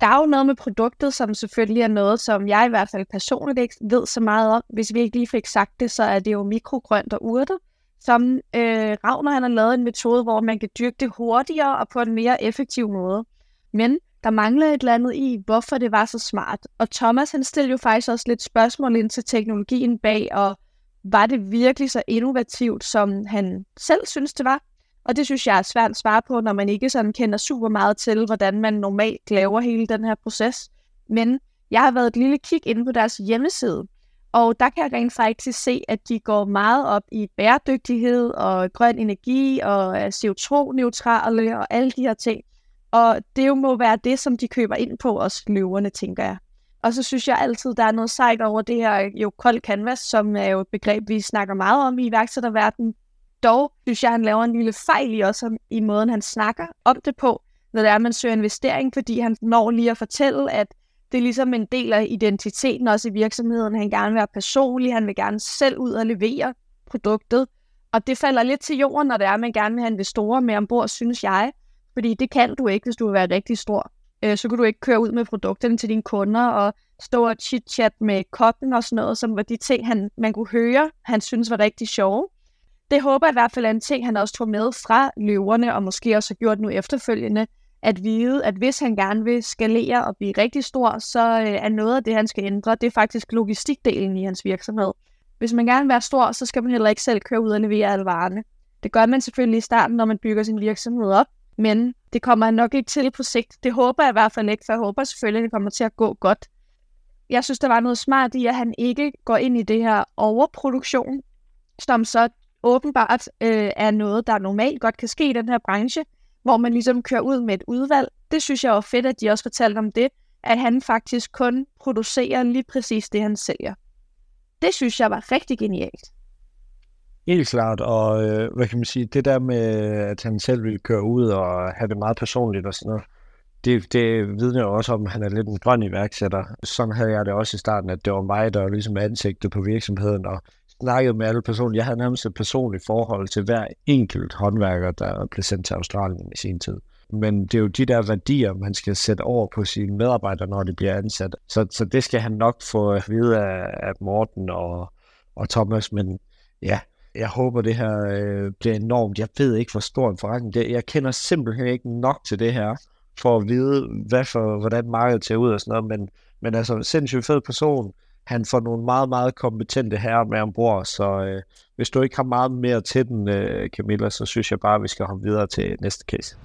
Der 0.00 0.06
er 0.06 0.20
jo 0.20 0.26
noget 0.26 0.46
med 0.46 0.54
produktet, 0.54 1.14
som 1.14 1.34
selvfølgelig 1.34 1.82
er 1.82 1.88
noget, 1.88 2.20
som 2.20 2.48
jeg 2.48 2.66
i 2.66 2.68
hvert 2.68 2.88
fald 2.90 3.06
personligt 3.10 3.58
ikke 3.58 3.74
ved 3.90 4.06
så 4.06 4.20
meget 4.20 4.50
om. 4.52 4.62
Hvis 4.68 4.94
vi 4.94 5.00
ikke 5.00 5.16
lige 5.16 5.26
fik 5.26 5.46
sagt 5.46 5.80
det, 5.80 5.90
så 5.90 6.02
er 6.02 6.18
det 6.18 6.32
jo 6.32 6.42
mikrogrønt 6.42 7.12
og 7.12 7.24
urter, 7.24 7.58
som 8.00 8.34
øh, 8.34 8.96
Ravner 9.04 9.32
han 9.32 9.42
har 9.42 9.48
lavet 9.48 9.74
en 9.74 9.84
metode, 9.84 10.22
hvor 10.22 10.40
man 10.40 10.58
kan 10.58 10.68
dyrke 10.78 10.96
det 11.00 11.12
hurtigere 11.16 11.78
og 11.78 11.88
på 11.88 12.00
en 12.00 12.14
mere 12.14 12.42
effektiv 12.42 12.88
måde. 12.88 13.24
Men 13.72 13.98
der 14.24 14.30
mangler 14.30 14.66
et 14.66 14.80
eller 14.80 14.94
andet 14.94 15.14
i, 15.14 15.42
hvorfor 15.46 15.78
det 15.78 15.92
var 15.92 16.04
så 16.04 16.18
smart. 16.18 16.58
Og 16.78 16.90
Thomas 16.90 17.30
han 17.30 17.44
stillede 17.44 17.70
jo 17.70 17.76
faktisk 17.76 18.08
også 18.08 18.24
lidt 18.28 18.42
spørgsmål 18.42 18.96
ind 18.96 19.10
til 19.10 19.24
teknologien 19.24 19.98
bag, 19.98 20.28
og 20.32 20.58
var 21.04 21.26
det 21.26 21.52
virkelig 21.52 21.90
så 21.90 22.02
innovativt, 22.08 22.84
som 22.84 23.26
han 23.26 23.64
selv 23.78 24.06
synes 24.06 24.34
det 24.34 24.44
var? 24.44 24.62
Og 25.04 25.16
det 25.16 25.26
synes 25.26 25.46
jeg 25.46 25.58
er 25.58 25.62
svært 25.62 25.90
at 25.90 25.96
svare 25.96 26.22
på, 26.28 26.40
når 26.40 26.52
man 26.52 26.68
ikke 26.68 26.90
sådan 26.90 27.12
kender 27.12 27.38
super 27.38 27.68
meget 27.68 27.96
til, 27.96 28.26
hvordan 28.26 28.60
man 28.60 28.74
normalt 28.74 29.30
laver 29.30 29.60
hele 29.60 29.86
den 29.86 30.04
her 30.04 30.14
proces. 30.14 30.70
Men 31.08 31.40
jeg 31.70 31.80
har 31.80 31.90
været 31.90 32.06
et 32.06 32.16
lille 32.16 32.38
kig 32.38 32.60
inde 32.66 32.84
på 32.84 32.92
deres 32.92 33.16
hjemmeside, 33.16 33.86
og 34.32 34.60
der 34.60 34.70
kan 34.70 34.84
jeg 34.84 34.92
rent 34.92 35.12
faktisk 35.12 35.62
se, 35.62 35.82
at 35.88 36.08
de 36.08 36.20
går 36.20 36.44
meget 36.44 36.86
op 36.86 37.02
i 37.12 37.28
bæredygtighed 37.36 38.30
og 38.30 38.72
grøn 38.72 38.98
energi 38.98 39.60
og 39.62 40.06
CO2-neutrale 40.06 41.58
og 41.58 41.66
alle 41.70 41.90
de 41.90 42.02
her 42.02 42.14
ting. 42.14 42.42
Og 42.90 43.20
det 43.36 43.46
jo 43.46 43.54
må 43.54 43.76
være 43.76 43.98
det, 44.04 44.18
som 44.18 44.36
de 44.36 44.48
køber 44.48 44.74
ind 44.74 44.98
på, 44.98 45.20
os 45.20 45.42
løverne, 45.46 45.90
tænker 45.90 46.24
jeg. 46.24 46.36
Og 46.82 46.94
så 46.94 47.02
synes 47.02 47.28
jeg 47.28 47.38
altid, 47.40 47.74
der 47.74 47.84
er 47.84 47.92
noget 47.92 48.10
sejt 48.10 48.40
over 48.40 48.62
det 48.62 48.76
her 48.76 49.10
jo 49.14 49.30
kold 49.30 49.60
canvas, 49.60 49.98
som 49.98 50.36
er 50.36 50.48
jo 50.48 50.60
et 50.60 50.68
begreb, 50.72 51.08
vi 51.08 51.20
snakker 51.20 51.54
meget 51.54 51.86
om 51.86 51.98
i 51.98 52.06
iværksætterverdenen. 52.06 52.94
Dog 53.42 53.72
synes 53.86 54.02
jeg, 54.02 54.10
han 54.10 54.22
laver 54.22 54.44
en 54.44 54.52
lille 54.52 54.72
fejl 54.72 55.14
i 55.14 55.20
også 55.20 55.56
i 55.70 55.80
måden, 55.80 56.10
han 56.10 56.22
snakker 56.22 56.66
om 56.84 56.96
det 57.04 57.16
på, 57.16 57.42
når 57.72 57.82
det 57.82 57.90
er, 57.90 57.98
man 57.98 58.12
søger 58.12 58.34
investering, 58.34 58.94
fordi 58.94 59.20
han 59.20 59.36
når 59.42 59.70
lige 59.70 59.90
at 59.90 59.96
fortælle, 59.96 60.52
at 60.52 60.74
Det 61.12 61.18
er 61.18 61.22
ligesom 61.22 61.54
en 61.54 61.66
del 61.66 61.92
af 61.92 62.06
identiteten 62.10 62.88
også 62.88 63.08
i 63.08 63.12
virksomheden. 63.12 63.74
Han 63.74 63.90
gerne 63.90 64.06
vil 64.06 64.14
være 64.14 64.26
personlig, 64.34 64.94
han 64.94 65.06
vil 65.06 65.14
gerne 65.14 65.40
selv 65.40 65.78
ud 65.78 65.92
og 65.92 66.06
levere 66.06 66.54
produktet. 66.86 67.46
Og 67.92 68.06
det 68.06 68.18
falder 68.18 68.42
lidt 68.42 68.60
til 68.60 68.76
jorden, 68.76 69.08
når 69.08 69.16
det 69.16 69.26
er, 69.26 69.30
at 69.30 69.40
man 69.40 69.52
gerne 69.52 69.74
vil 69.74 69.82
have 69.82 69.92
investorer 69.92 70.40
med 70.40 70.56
ombord, 70.56 70.88
synes 70.88 71.24
jeg. 71.24 71.52
Fordi 71.92 72.14
det 72.14 72.30
kan 72.30 72.54
du 72.54 72.66
ikke, 72.66 72.84
hvis 72.84 72.96
du 72.96 73.06
vil 73.06 73.14
være 73.14 73.26
rigtig 73.30 73.58
stor. 73.58 73.92
Øh, 74.24 74.36
så 74.36 74.48
kan 74.48 74.58
du 74.58 74.64
ikke 74.64 74.80
køre 74.80 75.00
ud 75.00 75.12
med 75.12 75.24
produkterne 75.24 75.76
til 75.76 75.88
dine 75.88 76.02
kunder 76.02 76.46
og 76.46 76.74
stå 77.02 77.28
og 77.28 77.36
chit-chat 77.42 77.90
med 78.00 78.24
kokken 78.30 78.72
og 78.72 78.84
sådan 78.84 78.96
noget, 78.96 79.18
som 79.18 79.36
var 79.36 79.42
de 79.42 79.56
ting, 79.56 79.86
han, 79.86 80.10
man 80.18 80.32
kunne 80.32 80.48
høre, 80.48 80.90
han 81.02 81.20
synes 81.20 81.50
var 81.50 81.60
rigtig 81.60 81.88
sjove. 81.88 82.28
Det 82.90 83.02
håber 83.02 83.26
jeg 83.26 83.32
i 83.32 83.38
hvert 83.40 83.52
fald 83.52 83.64
er 83.64 83.70
en 83.70 83.80
ting, 83.80 84.06
han 84.06 84.16
også 84.16 84.34
tog 84.34 84.48
med 84.48 84.72
fra 84.72 85.10
løverne, 85.16 85.74
og 85.74 85.82
måske 85.82 86.16
også 86.16 86.30
har 86.30 86.36
gjort 86.36 86.60
nu 86.60 86.68
efterfølgende, 86.68 87.46
at 87.82 88.04
vide, 88.04 88.44
at 88.44 88.54
hvis 88.54 88.78
han 88.78 88.96
gerne 88.96 89.24
vil 89.24 89.42
skalere 89.42 90.04
og 90.04 90.16
blive 90.16 90.32
rigtig 90.38 90.64
stor, 90.64 90.98
så 90.98 91.40
øh, 91.40 91.48
er 91.48 91.68
noget 91.68 91.96
af 91.96 92.04
det, 92.04 92.14
han 92.14 92.28
skal 92.28 92.44
ændre, 92.44 92.74
det 92.74 92.86
er 92.86 92.90
faktisk 92.90 93.32
logistikdelen 93.32 94.16
i 94.16 94.24
hans 94.24 94.44
virksomhed. 94.44 94.92
Hvis 95.38 95.52
man 95.52 95.66
gerne 95.66 95.82
vil 95.82 95.88
være 95.88 96.00
stor, 96.00 96.32
så 96.32 96.46
skal 96.46 96.62
man 96.62 96.72
heller 96.72 96.90
ikke 96.90 97.02
selv 97.02 97.20
køre 97.20 97.40
ud 97.40 97.50
og 97.50 97.60
levere 97.60 97.92
alle 97.92 98.04
varerne. 98.04 98.44
Det 98.82 98.92
gør 98.92 99.06
man 99.06 99.20
selvfølgelig 99.20 99.58
i 99.58 99.60
starten, 99.60 99.96
når 99.96 100.04
man 100.04 100.18
bygger 100.18 100.42
sin 100.42 100.60
virksomhed 100.60 101.12
op, 101.12 101.26
men 101.58 101.94
det 102.12 102.22
kommer 102.22 102.46
han 102.46 102.54
nok 102.54 102.74
ikke 102.74 102.88
til 102.88 103.10
på 103.10 103.22
sigt. 103.22 103.56
Det 103.62 103.72
håber 103.72 104.02
jeg 104.02 104.10
i 104.10 104.12
hvert 104.12 104.32
fald 104.32 104.50
ikke, 104.50 104.62
for 104.66 104.72
jeg 104.72 104.80
håber 104.80 105.04
selvfølgelig, 105.04 105.38
at 105.38 105.42
det 105.42 105.52
kommer 105.52 105.70
til 105.70 105.84
at 105.84 105.96
gå 105.96 106.14
godt. 106.14 106.48
Jeg 107.30 107.44
synes, 107.44 107.58
der 107.58 107.68
var 107.68 107.80
noget 107.80 107.98
smart 107.98 108.34
i, 108.34 108.46
at 108.46 108.54
han 108.54 108.74
ikke 108.78 109.12
går 109.24 109.36
ind 109.36 109.56
i 109.56 109.62
det 109.62 109.82
her 109.82 110.04
overproduktion, 110.16 111.22
som 111.78 112.04
så 112.04 112.28
åbenbart 112.62 113.28
øh, 113.40 113.70
er 113.76 113.90
noget, 113.90 114.26
der 114.26 114.38
normalt 114.38 114.80
godt 114.80 114.96
kan 114.96 115.08
ske 115.08 115.30
i 115.30 115.32
den 115.32 115.48
her 115.48 115.58
branche, 115.58 116.04
hvor 116.42 116.56
man 116.56 116.72
ligesom 116.72 117.02
kører 117.02 117.20
ud 117.20 117.40
med 117.40 117.54
et 117.54 117.64
udvalg. 117.66 118.08
Det 118.30 118.42
synes 118.42 118.64
jeg 118.64 118.72
var 118.72 118.80
fedt, 118.80 119.06
at 119.06 119.20
de 119.20 119.30
også 119.30 119.44
fortalte 119.44 119.78
om 119.78 119.92
det, 119.92 120.08
at 120.42 120.58
han 120.58 120.82
faktisk 120.82 121.32
kun 121.32 121.66
producerer 121.80 122.42
lige 122.42 122.64
præcis 122.72 123.08
det, 123.08 123.22
han 123.22 123.36
sælger. 123.36 123.74
Det 124.62 124.74
synes 124.74 125.00
jeg 125.00 125.10
var 125.10 125.32
rigtig 125.32 125.58
genialt. 125.58 126.12
Helt 127.26 127.48
klart, 127.48 127.80
og 127.80 128.24
øh, 128.24 128.54
hvad 128.56 128.68
kan 128.68 128.78
man 128.78 128.84
sige, 128.84 129.06
det 129.06 129.24
der 129.24 129.38
med, 129.38 129.56
at 130.10 130.22
han 130.22 130.40
selv 130.40 130.62
vil 130.62 130.80
køre 130.80 131.02
ud 131.02 131.28
og 131.28 131.72
have 131.72 131.88
det 131.88 131.96
meget 131.96 132.16
personligt 132.16 132.66
og 132.66 132.74
sådan 132.74 132.90
noget, 132.90 133.04
det, 133.64 133.92
det 133.92 134.28
vidner 134.28 134.60
jo 134.60 134.74
også 134.74 134.92
om, 134.92 135.06
at 135.06 135.12
han 135.12 135.22
er 135.22 135.28
lidt 135.28 135.48
en 135.48 135.58
grøn 135.58 135.82
iværksætter. 135.82 136.44
Sådan 136.64 136.94
havde 136.94 137.10
jeg 137.10 137.26
det 137.26 137.34
også 137.34 137.56
i 137.56 137.58
starten, 137.58 137.90
at 137.90 138.04
det 138.04 138.12
var 138.12 138.22
mig, 138.22 138.54
der 138.54 138.68
ligesom 138.68 138.96
ansigtet 138.96 139.50
på 139.50 139.60
virksomheden, 139.60 140.26
og 140.26 140.42
snakkede 140.80 141.14
med 141.14 141.26
alle 141.26 141.42
personer. 141.42 141.76
Jeg 141.76 141.84
havde 141.84 141.98
nærmest 141.98 142.26
et 142.26 142.34
personligt 142.34 142.86
forhold 142.86 143.28
til 143.28 143.42
hver 143.42 143.66
enkelt 143.86 144.34
håndværker, 144.34 144.90
der 144.90 145.26
blev 145.26 145.42
sendt 145.42 145.66
til 145.66 145.74
Australien 145.74 146.32
i 146.32 146.36
sin 146.36 146.60
tid. 146.60 146.76
Men 147.12 147.42
det 147.42 147.54
er 147.54 147.58
jo 147.58 147.66
de 147.66 147.86
der 147.86 148.02
værdier, 148.02 148.52
man 148.52 148.74
skal 148.74 148.96
sætte 148.96 149.22
over 149.22 149.46
på 149.54 149.64
sine 149.64 149.96
medarbejdere, 149.96 150.48
når 150.48 150.62
de 150.62 150.72
bliver 150.72 150.96
ansat. 150.96 151.36
Så, 151.48 151.66
så 151.70 151.84
det 151.84 152.04
skal 152.04 152.20
han 152.20 152.32
nok 152.32 152.62
få 152.62 152.92
at 152.92 153.04
vide 153.08 153.38
af, 153.38 153.88
af 153.88 153.92
Morten 154.00 154.50
og, 154.50 154.92
og 155.36 155.48
Thomas. 155.48 155.92
Men 155.92 156.18
ja, 156.62 156.80
jeg 157.14 157.28
håber, 157.28 157.60
det 157.60 157.74
her 157.74 158.04
øh, 158.06 158.52
bliver 158.60 158.76
enormt. 158.76 159.18
Jeg 159.18 159.28
ved 159.38 159.56
ikke, 159.56 159.72
hvor 159.72 159.80
stor 159.80 160.10
en 160.10 160.18
forretning 160.18 160.54
det 160.54 160.66
er. 160.66 160.72
Jeg 160.72 160.86
kender 160.86 161.10
simpelthen 161.10 161.66
ikke 161.66 162.00
nok 162.00 162.20
til 162.26 162.38
det 162.38 162.52
her, 162.52 162.76
for 163.20 163.36
at 163.36 163.48
vide, 163.48 163.88
hvad 164.08 164.24
for, 164.24 164.58
hvordan 164.60 164.90
markedet 164.90 165.24
ser 165.24 165.36
ud 165.36 165.50
og 165.50 165.60
sådan 165.60 165.72
noget. 165.72 166.00
Men, 166.00 166.08
men 166.40 166.54
altså, 166.54 166.82
sindssygt 166.82 167.26
fed 167.26 167.40
person 167.40 167.92
han 168.30 168.44
får 168.44 168.60
nogle 168.60 168.84
meget, 168.84 169.08
meget 169.08 169.34
kompetente 169.34 169.96
herrer 169.96 170.24
med 170.24 170.40
ombord, 170.40 170.84
så 170.84 171.04
øh, 171.04 171.42
hvis 171.76 171.90
du 171.90 172.02
ikke 172.02 172.16
har 172.16 172.22
meget 172.22 172.52
mere 172.52 172.80
til 172.80 173.08
den, 173.08 173.28
øh, 173.28 173.68
Camilla, 173.68 174.10
så 174.10 174.26
synes 174.26 174.50
jeg 174.50 174.60
bare, 174.60 174.74
at 174.74 174.82
vi 174.82 174.88
skal 174.88 175.06
hoppe 175.06 175.24
videre 175.24 175.46
til 175.46 175.76
næste 175.80 176.04
case. 176.08 176.36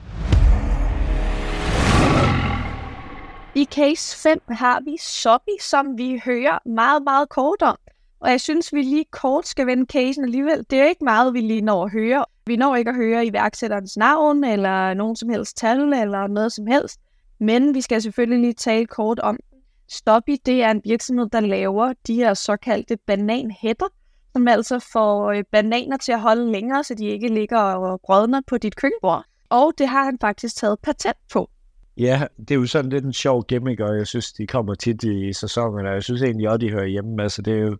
I 3.55 3.65
case 3.65 4.17
5 4.17 4.41
har 4.49 4.81
vi 4.85 4.97
Sobby, 4.99 5.57
som 5.61 5.97
vi 5.97 6.21
hører 6.25 6.67
meget, 6.69 7.03
meget 7.03 7.29
kort 7.29 7.61
om. 7.61 7.77
Og 8.19 8.29
jeg 8.29 8.41
synes, 8.41 8.73
vi 8.73 8.81
lige 8.81 9.05
kort 9.11 9.47
skal 9.47 9.67
vende 9.67 9.85
casen 9.93 10.23
alligevel. 10.23 10.65
Det 10.69 10.79
er 10.79 10.85
ikke 10.89 11.03
meget, 11.03 11.33
vi 11.33 11.41
lige 11.41 11.61
når 11.61 11.85
at 11.85 11.91
høre. 11.91 12.25
Vi 12.45 12.55
når 12.55 12.75
ikke 12.75 12.89
at 12.89 12.95
høre 12.95 13.25
iværksætterens 13.25 13.97
navn, 13.97 14.43
eller 14.43 14.93
nogen 14.93 15.15
som 15.15 15.29
helst 15.29 15.57
tal, 15.57 15.93
eller 15.93 16.27
noget 16.27 16.51
som 16.51 16.67
helst. 16.67 16.99
Men 17.39 17.73
vi 17.73 17.81
skal 17.81 18.01
selvfølgelig 18.01 18.39
lige 18.39 18.53
tale 18.53 18.85
kort 18.85 19.19
om 19.19 19.39
Stoppi, 19.89 20.37
det 20.45 20.63
er 20.63 20.71
en 20.71 20.81
virksomhed, 20.83 21.29
der 21.29 21.39
laver 21.39 21.93
de 22.07 22.15
her 22.15 22.33
såkaldte 22.33 22.97
bananhætter, 23.07 23.85
som 24.33 24.47
altså 24.47 24.79
får 24.93 25.31
øh, 25.31 25.43
bananer 25.51 25.97
til 25.97 26.11
at 26.11 26.21
holde 26.21 26.51
længere, 26.51 26.83
så 26.83 26.95
de 26.95 27.05
ikke 27.05 27.27
ligger 27.27 27.59
og 27.59 28.09
rådner 28.09 28.41
på 28.47 28.57
dit 28.57 28.75
køkkenbord. 28.75 29.23
Og 29.49 29.73
det 29.77 29.87
har 29.87 30.03
han 30.03 30.17
faktisk 30.21 30.55
taget 30.55 30.79
patent 30.83 31.17
på. 31.33 31.49
Ja, 31.97 32.27
det 32.37 32.51
er 32.51 32.55
jo 32.55 32.65
sådan 32.65 32.91
lidt 32.91 33.05
en 33.05 33.13
sjov 33.13 33.45
gimmick, 33.45 33.79
og 33.79 33.97
jeg 33.97 34.07
synes, 34.07 34.33
de 34.33 34.47
kommer 34.47 34.75
tit 34.75 35.03
i 35.03 35.33
sæsonen, 35.33 35.85
og 35.85 35.93
jeg 35.93 36.03
synes 36.03 36.21
egentlig 36.21 36.49
også, 36.49 36.57
de 36.57 36.69
hører 36.69 36.85
hjemme. 36.85 37.23
Altså, 37.23 37.41
det 37.41 37.53
er 37.53 37.61
jo 37.61 37.77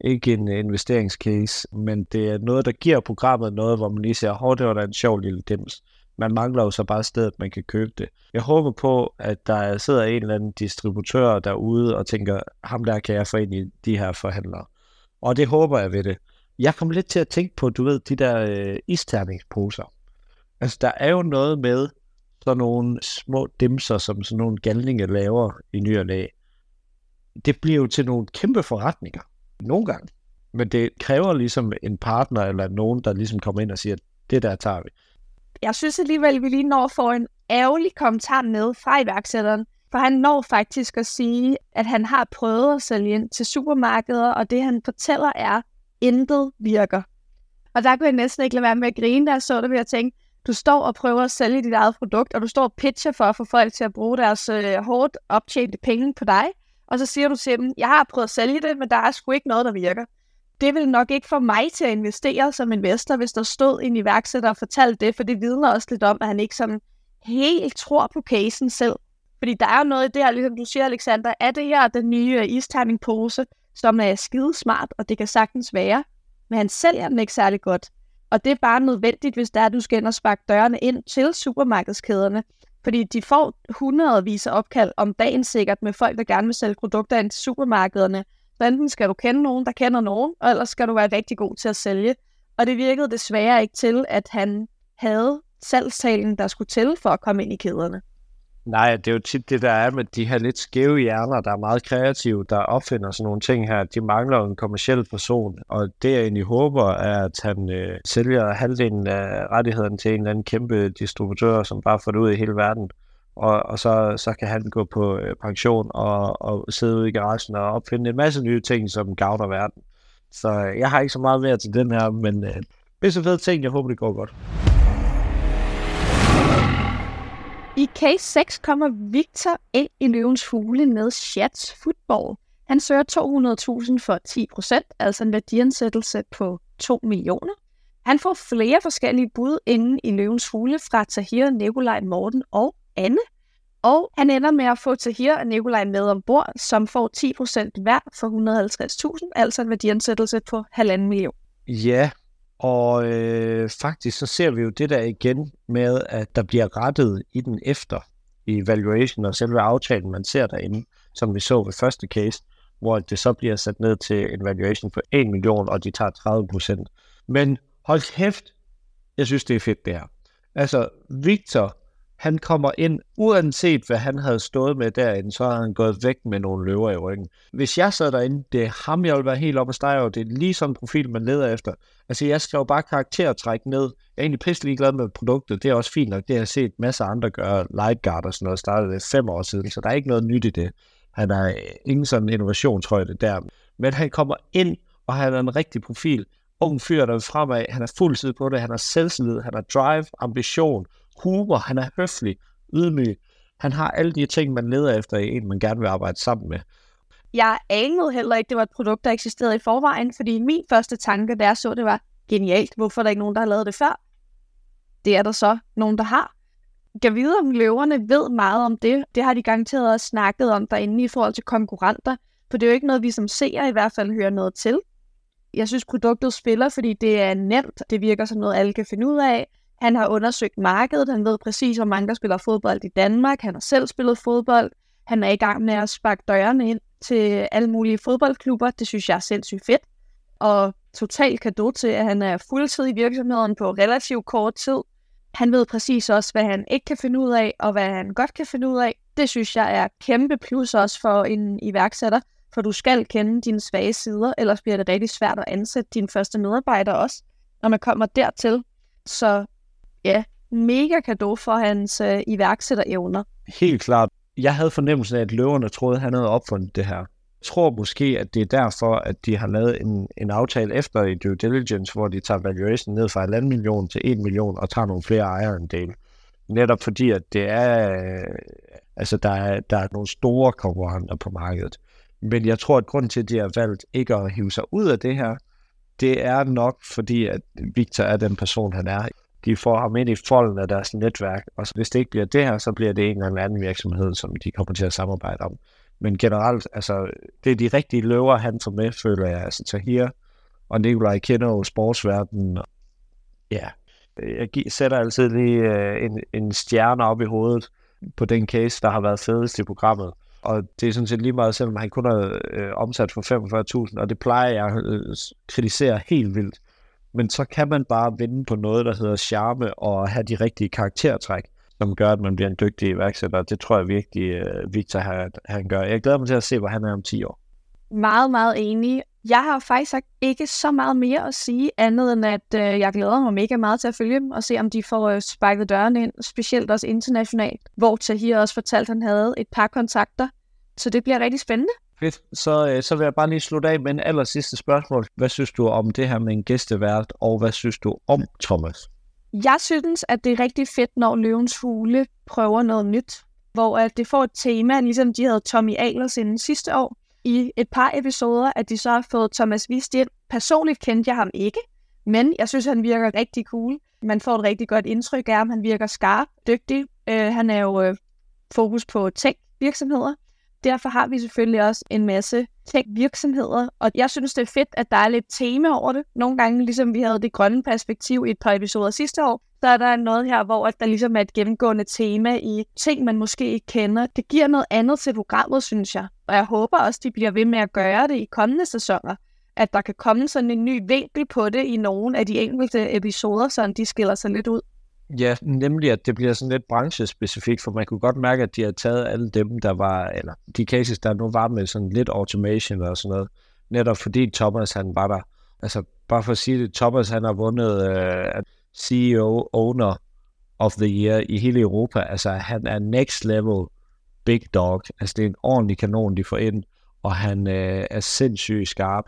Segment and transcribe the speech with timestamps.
[0.00, 4.14] ikke en øh, investeringscase, men det er noget, der giver programmet noget, hvor man lige
[4.14, 5.82] siger, hov, det var da en sjov lille dims.
[6.16, 8.08] Man mangler jo så bare stedet, man kan købe det.
[8.32, 12.98] Jeg håber på, at der sidder en eller anden distributør derude og tænker, ham der
[12.98, 14.64] kan jeg få ind i de her forhandlere.
[15.22, 16.18] Og det håber jeg ved det.
[16.58, 19.92] Jeg kom lidt til at tænke på, du ved, de der øh, isterningsposer.
[20.60, 21.88] Altså, der er jo noget med
[22.44, 26.32] sådan nogle små dimser, som sådan nogle galninge laver i ny og lag.
[27.44, 29.20] Det bliver jo til nogle kæmpe forretninger.
[29.62, 30.08] Nogle gange.
[30.52, 33.96] Men det kræver ligesom en partner eller nogen, der ligesom kommer ind og siger,
[34.30, 34.88] det der tager vi
[35.64, 39.66] jeg synes alligevel, at vi lige når at få en ærgerlig kommentar med fra iværksætteren.
[39.90, 44.30] For han når faktisk at sige, at han har prøvet at sælge ind til supermarkeder,
[44.30, 45.62] og det han fortæller er,
[46.00, 47.02] intet virker.
[47.74, 49.78] Og der kunne jeg næsten ikke lade være med at grine, der så det ved
[49.78, 52.72] at tænke, du står og prøver at sælge dit eget produkt, og du står og
[52.76, 56.44] pitcher for at få folk til at bruge deres øh, hårdt optjente penge på dig,
[56.86, 59.10] og så siger du til dem, jeg har prøvet at sælge det, men der er
[59.10, 60.04] sgu ikke noget, der virker
[60.60, 63.96] det vil nok ikke få mig til at investere som investor, hvis der stod en
[63.96, 66.80] iværksætter og fortalte det, for det vidner også lidt om, at han ikke sådan
[67.22, 68.96] helt tror på casen selv.
[69.38, 71.88] Fordi der er jo noget i det her, ligesom du siger, Alexander, er det her
[71.88, 76.04] den nye isterning-pose, som er skide smart, og det kan sagtens være,
[76.48, 77.90] men han sælger den ikke særlig godt.
[78.30, 80.78] Og det er bare nødvendigt, hvis der er, at du skal ind og sparke dørene
[80.78, 82.42] ind til supermarkedskæderne.
[82.84, 86.74] Fordi de får hundredvis af opkald om dagen sikkert med folk, der gerne vil sælge
[86.74, 88.24] produkter ind til supermarkederne,
[88.56, 91.36] så enten skal du kende nogen, der kender nogen, og ellers skal du være rigtig
[91.36, 92.14] god til at sælge.
[92.58, 97.20] Og det virkede desværre ikke til, at han havde salgstalen, der skulle til for at
[97.20, 98.02] komme ind i kæderne.
[98.66, 101.52] Nej, det er jo tit det, der er med de her lidt skæve hjerner, der
[101.52, 103.84] er meget kreative, der opfinder sådan nogle ting her.
[103.84, 108.52] De mangler en kommersiel person, og det jeg egentlig håber er, at han øh, sælger
[108.52, 112.36] halvdelen af rettighederne til en eller anden kæmpe distributør, som bare får det ud i
[112.36, 112.90] hele verden
[113.36, 117.12] og, og så, så kan han gå på øh, pension og, og sidde ude i
[117.12, 119.82] garagen og opfinde en masse nye ting, som gavner verden.
[120.30, 122.56] Så øh, jeg har ikke så meget mere til den her, men øh,
[123.02, 123.62] det er så fede ting.
[123.62, 124.34] Jeg håber, det går godt.
[127.76, 132.36] I case 6 kommer Victor ind i løvens fugle med Shats Football.
[132.68, 134.18] Han søger 200.000 for
[134.78, 137.52] 10% altså en værdiansættelse på 2 millioner.
[138.06, 143.18] Han får flere forskellige bud inden i løvens fugle fra Tahir, Nikolaj, Morten og Anne.
[143.82, 147.10] Og han ender med at få Tahir og Nikolaj med ombord, som får
[147.76, 148.26] 10% hver for
[149.18, 151.34] 150.000, altså en værdiansættelse på halvanden million.
[151.68, 152.10] Ja,
[152.58, 157.22] og øh, faktisk så ser vi jo det der igen med, at der bliver rettet
[157.32, 158.00] i den efter
[158.46, 162.42] i valuation og selve aftalen, man ser derinde, som vi så ved første case,
[162.80, 166.10] hvor det så bliver sat ned til en valuation på 1 million, og de tager
[166.10, 166.88] 30 procent.
[167.28, 168.44] Men hold kæft,
[169.16, 170.06] jeg synes, det er fedt det her.
[170.54, 171.76] Altså, Victor,
[172.16, 176.16] han kommer ind, uanset hvad han havde stået med derinde, så har han gået væk
[176.24, 177.28] med nogle løver i ryggen.
[177.52, 180.14] Hvis jeg sad derinde, det er ham, jeg ville være helt op og stege og
[180.14, 181.72] Det er lige sådan en profil, man leder efter.
[182.08, 183.82] Altså, jeg skal jo bare karaktertræk ned.
[183.82, 185.62] Jeg er egentlig pisselig glad med produktet.
[185.62, 186.22] Det er også fint nok.
[186.28, 187.66] Det har jeg set masser af andre gøre.
[187.70, 190.44] Lightguard og sådan noget startede det fem år siden, så der er ikke noget nyt
[190.44, 190.70] i det.
[191.12, 191.54] Han har øh,
[191.86, 193.40] ingen sådan innovationshøjde der.
[193.78, 196.26] Men han kommer ind, og han er en rigtig profil.
[196.60, 197.64] Ung fyr, der er fremad.
[197.68, 198.60] Han er fuldtid på det.
[198.60, 199.40] Han har selvtillid.
[199.40, 200.86] Han har drive, ambition,
[201.22, 201.56] humor.
[201.56, 202.36] Han er høflig,
[202.74, 203.18] ydmyg.
[203.58, 206.48] Han har alle de ting, man leder efter i en, man gerne vil arbejde sammen
[206.48, 206.58] med.
[207.34, 210.96] Jeg anede heller ikke, det var et produkt, der eksisterede i forvejen, fordi min første
[210.96, 212.72] tanke, da jeg så det, var genialt.
[212.76, 214.00] Hvorfor er der ikke nogen, der har lavet det før?
[215.04, 216.34] Det er der så nogen, der har.
[217.02, 219.04] Kan vide, om løverne ved meget om det.
[219.14, 222.16] Det har de garanteret også snakket om derinde i forhold til konkurrenter.
[222.50, 224.80] For det er jo ikke noget, vi som ser i hvert fald hører noget til.
[225.54, 227.82] Jeg synes, produktet spiller, fordi det er nemt.
[227.90, 229.46] Det virker som noget, alle kan finde ud af.
[229.84, 231.08] Han har undersøgt markedet.
[231.08, 233.40] Han ved præcis, hvor mange der spiller fodbold i Danmark.
[233.40, 234.70] Han har selv spillet fodbold.
[235.06, 238.70] Han er i gang med at sparke dørene ind til alle mulige fodboldklubber.
[238.70, 239.80] Det synes jeg er sindssygt fedt.
[240.38, 244.80] Og totalt kado til, at han er fuldtid i virksomheden på relativt kort tid.
[245.34, 248.34] Han ved præcis også, hvad han ikke kan finde ud af, og hvad han godt
[248.34, 248.98] kan finde ud af.
[249.16, 252.20] Det synes jeg er kæmpe plus også for en iværksætter,
[252.54, 256.08] for du skal kende dine svage sider, ellers bliver det rigtig svært at ansætte dine
[256.08, 257.22] første medarbejdere også,
[257.62, 258.64] når man kommer dertil.
[259.06, 259.46] Så
[260.04, 263.22] ja, mega kado for hans øh, iværksætterevner.
[263.60, 264.08] Helt klart.
[264.36, 266.96] Jeg havde fornemmelsen af, at løverne troede, at han havde opfundet det her.
[266.96, 271.02] Jeg tror måske, at det er derfor, at de har lavet en, en aftale efter
[271.02, 274.70] i due diligence, hvor de tager valuation ned fra 1,5 million til 1 million og
[274.70, 275.94] tager nogle flere ejerandele.
[276.48, 278.34] Netop fordi, at det er, øh,
[278.96, 281.76] altså der er, der er nogle store konkurrenter på markedet.
[282.22, 284.88] Men jeg tror, at grunden til, at de har valgt ikke at hive sig ud
[284.88, 285.36] af det her,
[286.00, 287.40] det er nok fordi, at
[287.74, 289.08] Victor er den person, han er
[289.44, 292.44] de får ham ind i folden af deres netværk, og hvis det ikke bliver det
[292.44, 295.58] her, så bliver det en eller anden virksomhed, som de kommer til at samarbejde om.
[296.00, 297.10] Men generelt, altså,
[297.44, 299.44] det er de rigtige løver, han tager med, føler jeg.
[299.44, 300.08] Altså Tahir
[300.68, 302.58] og Nikolaj kender jo sportsverdenen.
[303.50, 303.68] Ja,
[304.22, 307.70] jeg sætter altid lige øh, en, en stjerne op i hovedet
[308.16, 310.12] på den case, der har været fedest i programmet.
[310.42, 314.00] Og det er sådan set lige meget, selvom han kun har øh, omsat for 45.000,
[314.00, 315.16] og det plejer jeg at øh,
[315.48, 316.60] kritisere helt vildt
[317.14, 320.68] men så kan man bare vinde på noget, der hedder charme og have de rigtige
[320.68, 321.44] karaktertræk,
[321.78, 323.42] som gør, at man bliver en dygtig iværksætter.
[323.42, 325.82] Det tror jeg virkelig, uh, Victor han, han gør.
[325.82, 327.38] Jeg glæder mig til at se, hvor han er om 10 år.
[327.90, 329.02] Meget, meget enig.
[329.28, 333.20] Jeg har faktisk ikke så meget mere at sige, andet end at øh, jeg glæder
[333.20, 335.96] mig mega meget til at følge dem og se, om de får øh, sparket døren
[335.96, 340.28] ind, specielt også internationalt, hvor Tahir også fortalte, at han havde et par kontakter.
[340.76, 341.72] Så det bliver rigtig spændende.
[342.00, 342.22] Fedt.
[342.32, 345.06] Så, øh, så vil jeg bare lige slutte af med en aller sidste spørgsmål.
[345.14, 348.90] Hvad synes du om det her med en gæstevært, og hvad synes du om Thomas?
[349.32, 353.96] Jeg synes, at det er rigtig fedt, når Løvens Hule prøver noget nyt, hvor at
[353.96, 356.96] det får et tema, ligesom de havde Tommy Ahlers inden sidste år.
[357.24, 360.08] I et par episoder, at de så har fået Thomas Vist ind.
[360.30, 361.58] Personligt kendte jeg ham ikke,
[362.06, 363.78] men jeg synes, han virker rigtig cool.
[364.02, 365.50] Man får et rigtig godt indtryk af ham.
[365.50, 366.84] Han virker skarp, dygtig.
[367.08, 367.96] Øh, han er jo øh,
[368.54, 370.14] fokus på tech-virksomheder
[370.64, 374.90] derfor har vi selvfølgelig også en masse tech-virksomheder, og jeg synes, det er fedt, at
[374.90, 376.02] der er lidt tema over det.
[376.14, 379.68] Nogle gange, ligesom vi havde det grønne perspektiv i et par episoder sidste år, så
[379.68, 383.52] er der noget her, hvor der ligesom er et gennemgående tema i ting, man måske
[383.52, 384.06] ikke kender.
[384.06, 386.06] Det giver noget andet til programmet, synes jeg.
[386.26, 389.16] Og jeg håber også, de bliver ved med at gøre det i kommende sæsoner.
[389.56, 392.96] At der kan komme sådan en ny vinkel på det i nogle af de enkelte
[392.96, 394.60] episoder, så de skiller sig lidt ud.
[395.18, 398.62] Ja, nemlig at det bliver sådan lidt branchespecifikt, for man kunne godt mærke, at de
[398.62, 402.08] har taget alle dem, der var, eller de cases, der nu var med sådan lidt
[402.08, 403.28] automation og sådan noget,
[403.70, 405.20] netop fordi Thomas han var der.
[405.62, 408.42] Altså bare for at sige det, Thomas han har vundet øh, uh,
[408.78, 409.96] CEO Owner
[410.58, 412.00] of the Year i hele Europa.
[412.00, 413.66] Altså han er next level
[414.24, 414.82] big dog.
[415.00, 416.62] Altså det er en ordentlig kanon, de får ind,
[417.02, 419.04] og han uh, er sindssygt skarp.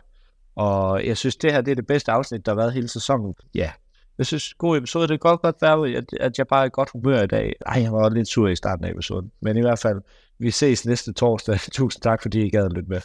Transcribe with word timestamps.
Og 0.55 1.07
jeg 1.07 1.17
synes, 1.17 1.37
det 1.37 1.53
her 1.53 1.61
det 1.61 1.71
er 1.71 1.75
det 1.75 1.87
bedste 1.87 2.13
afsnit, 2.13 2.47
der 2.47 2.53
har 2.53 2.57
været 2.57 2.73
hele 2.73 2.89
sæsonen. 2.89 3.35
Ja, 3.55 3.71
jeg 4.19 4.27
synes, 4.27 4.55
god 4.55 4.77
episode. 4.77 5.03
Det 5.03 5.21
kan 5.21 5.31
godt 5.31 5.43
godt 5.43 5.57
være, 5.63 5.97
at, 5.97 6.05
at 6.21 6.39
jeg 6.39 6.47
bare 6.47 6.63
er 6.63 6.67
i 6.67 6.71
godt 6.73 6.91
humør 6.91 7.23
i 7.23 7.27
dag. 7.27 7.55
Ej, 7.67 7.83
jeg 7.83 7.93
var 7.93 8.09
lidt 8.09 8.29
sur 8.29 8.49
i 8.49 8.57
starten 8.57 8.85
af 8.85 8.91
episoden. 8.91 9.33
Men 9.41 9.57
i 9.57 9.61
hvert 9.61 9.79
fald, 9.79 10.01
vi 10.39 10.51
ses 10.51 10.87
næste 10.87 11.13
torsdag. 11.13 11.61
Tusind 11.73 12.03
tak, 12.03 12.23
fordi 12.23 12.47
I 12.47 12.51
gad 12.51 12.65
at 12.65 12.73
lytte 12.73 12.89
med. 12.89 13.01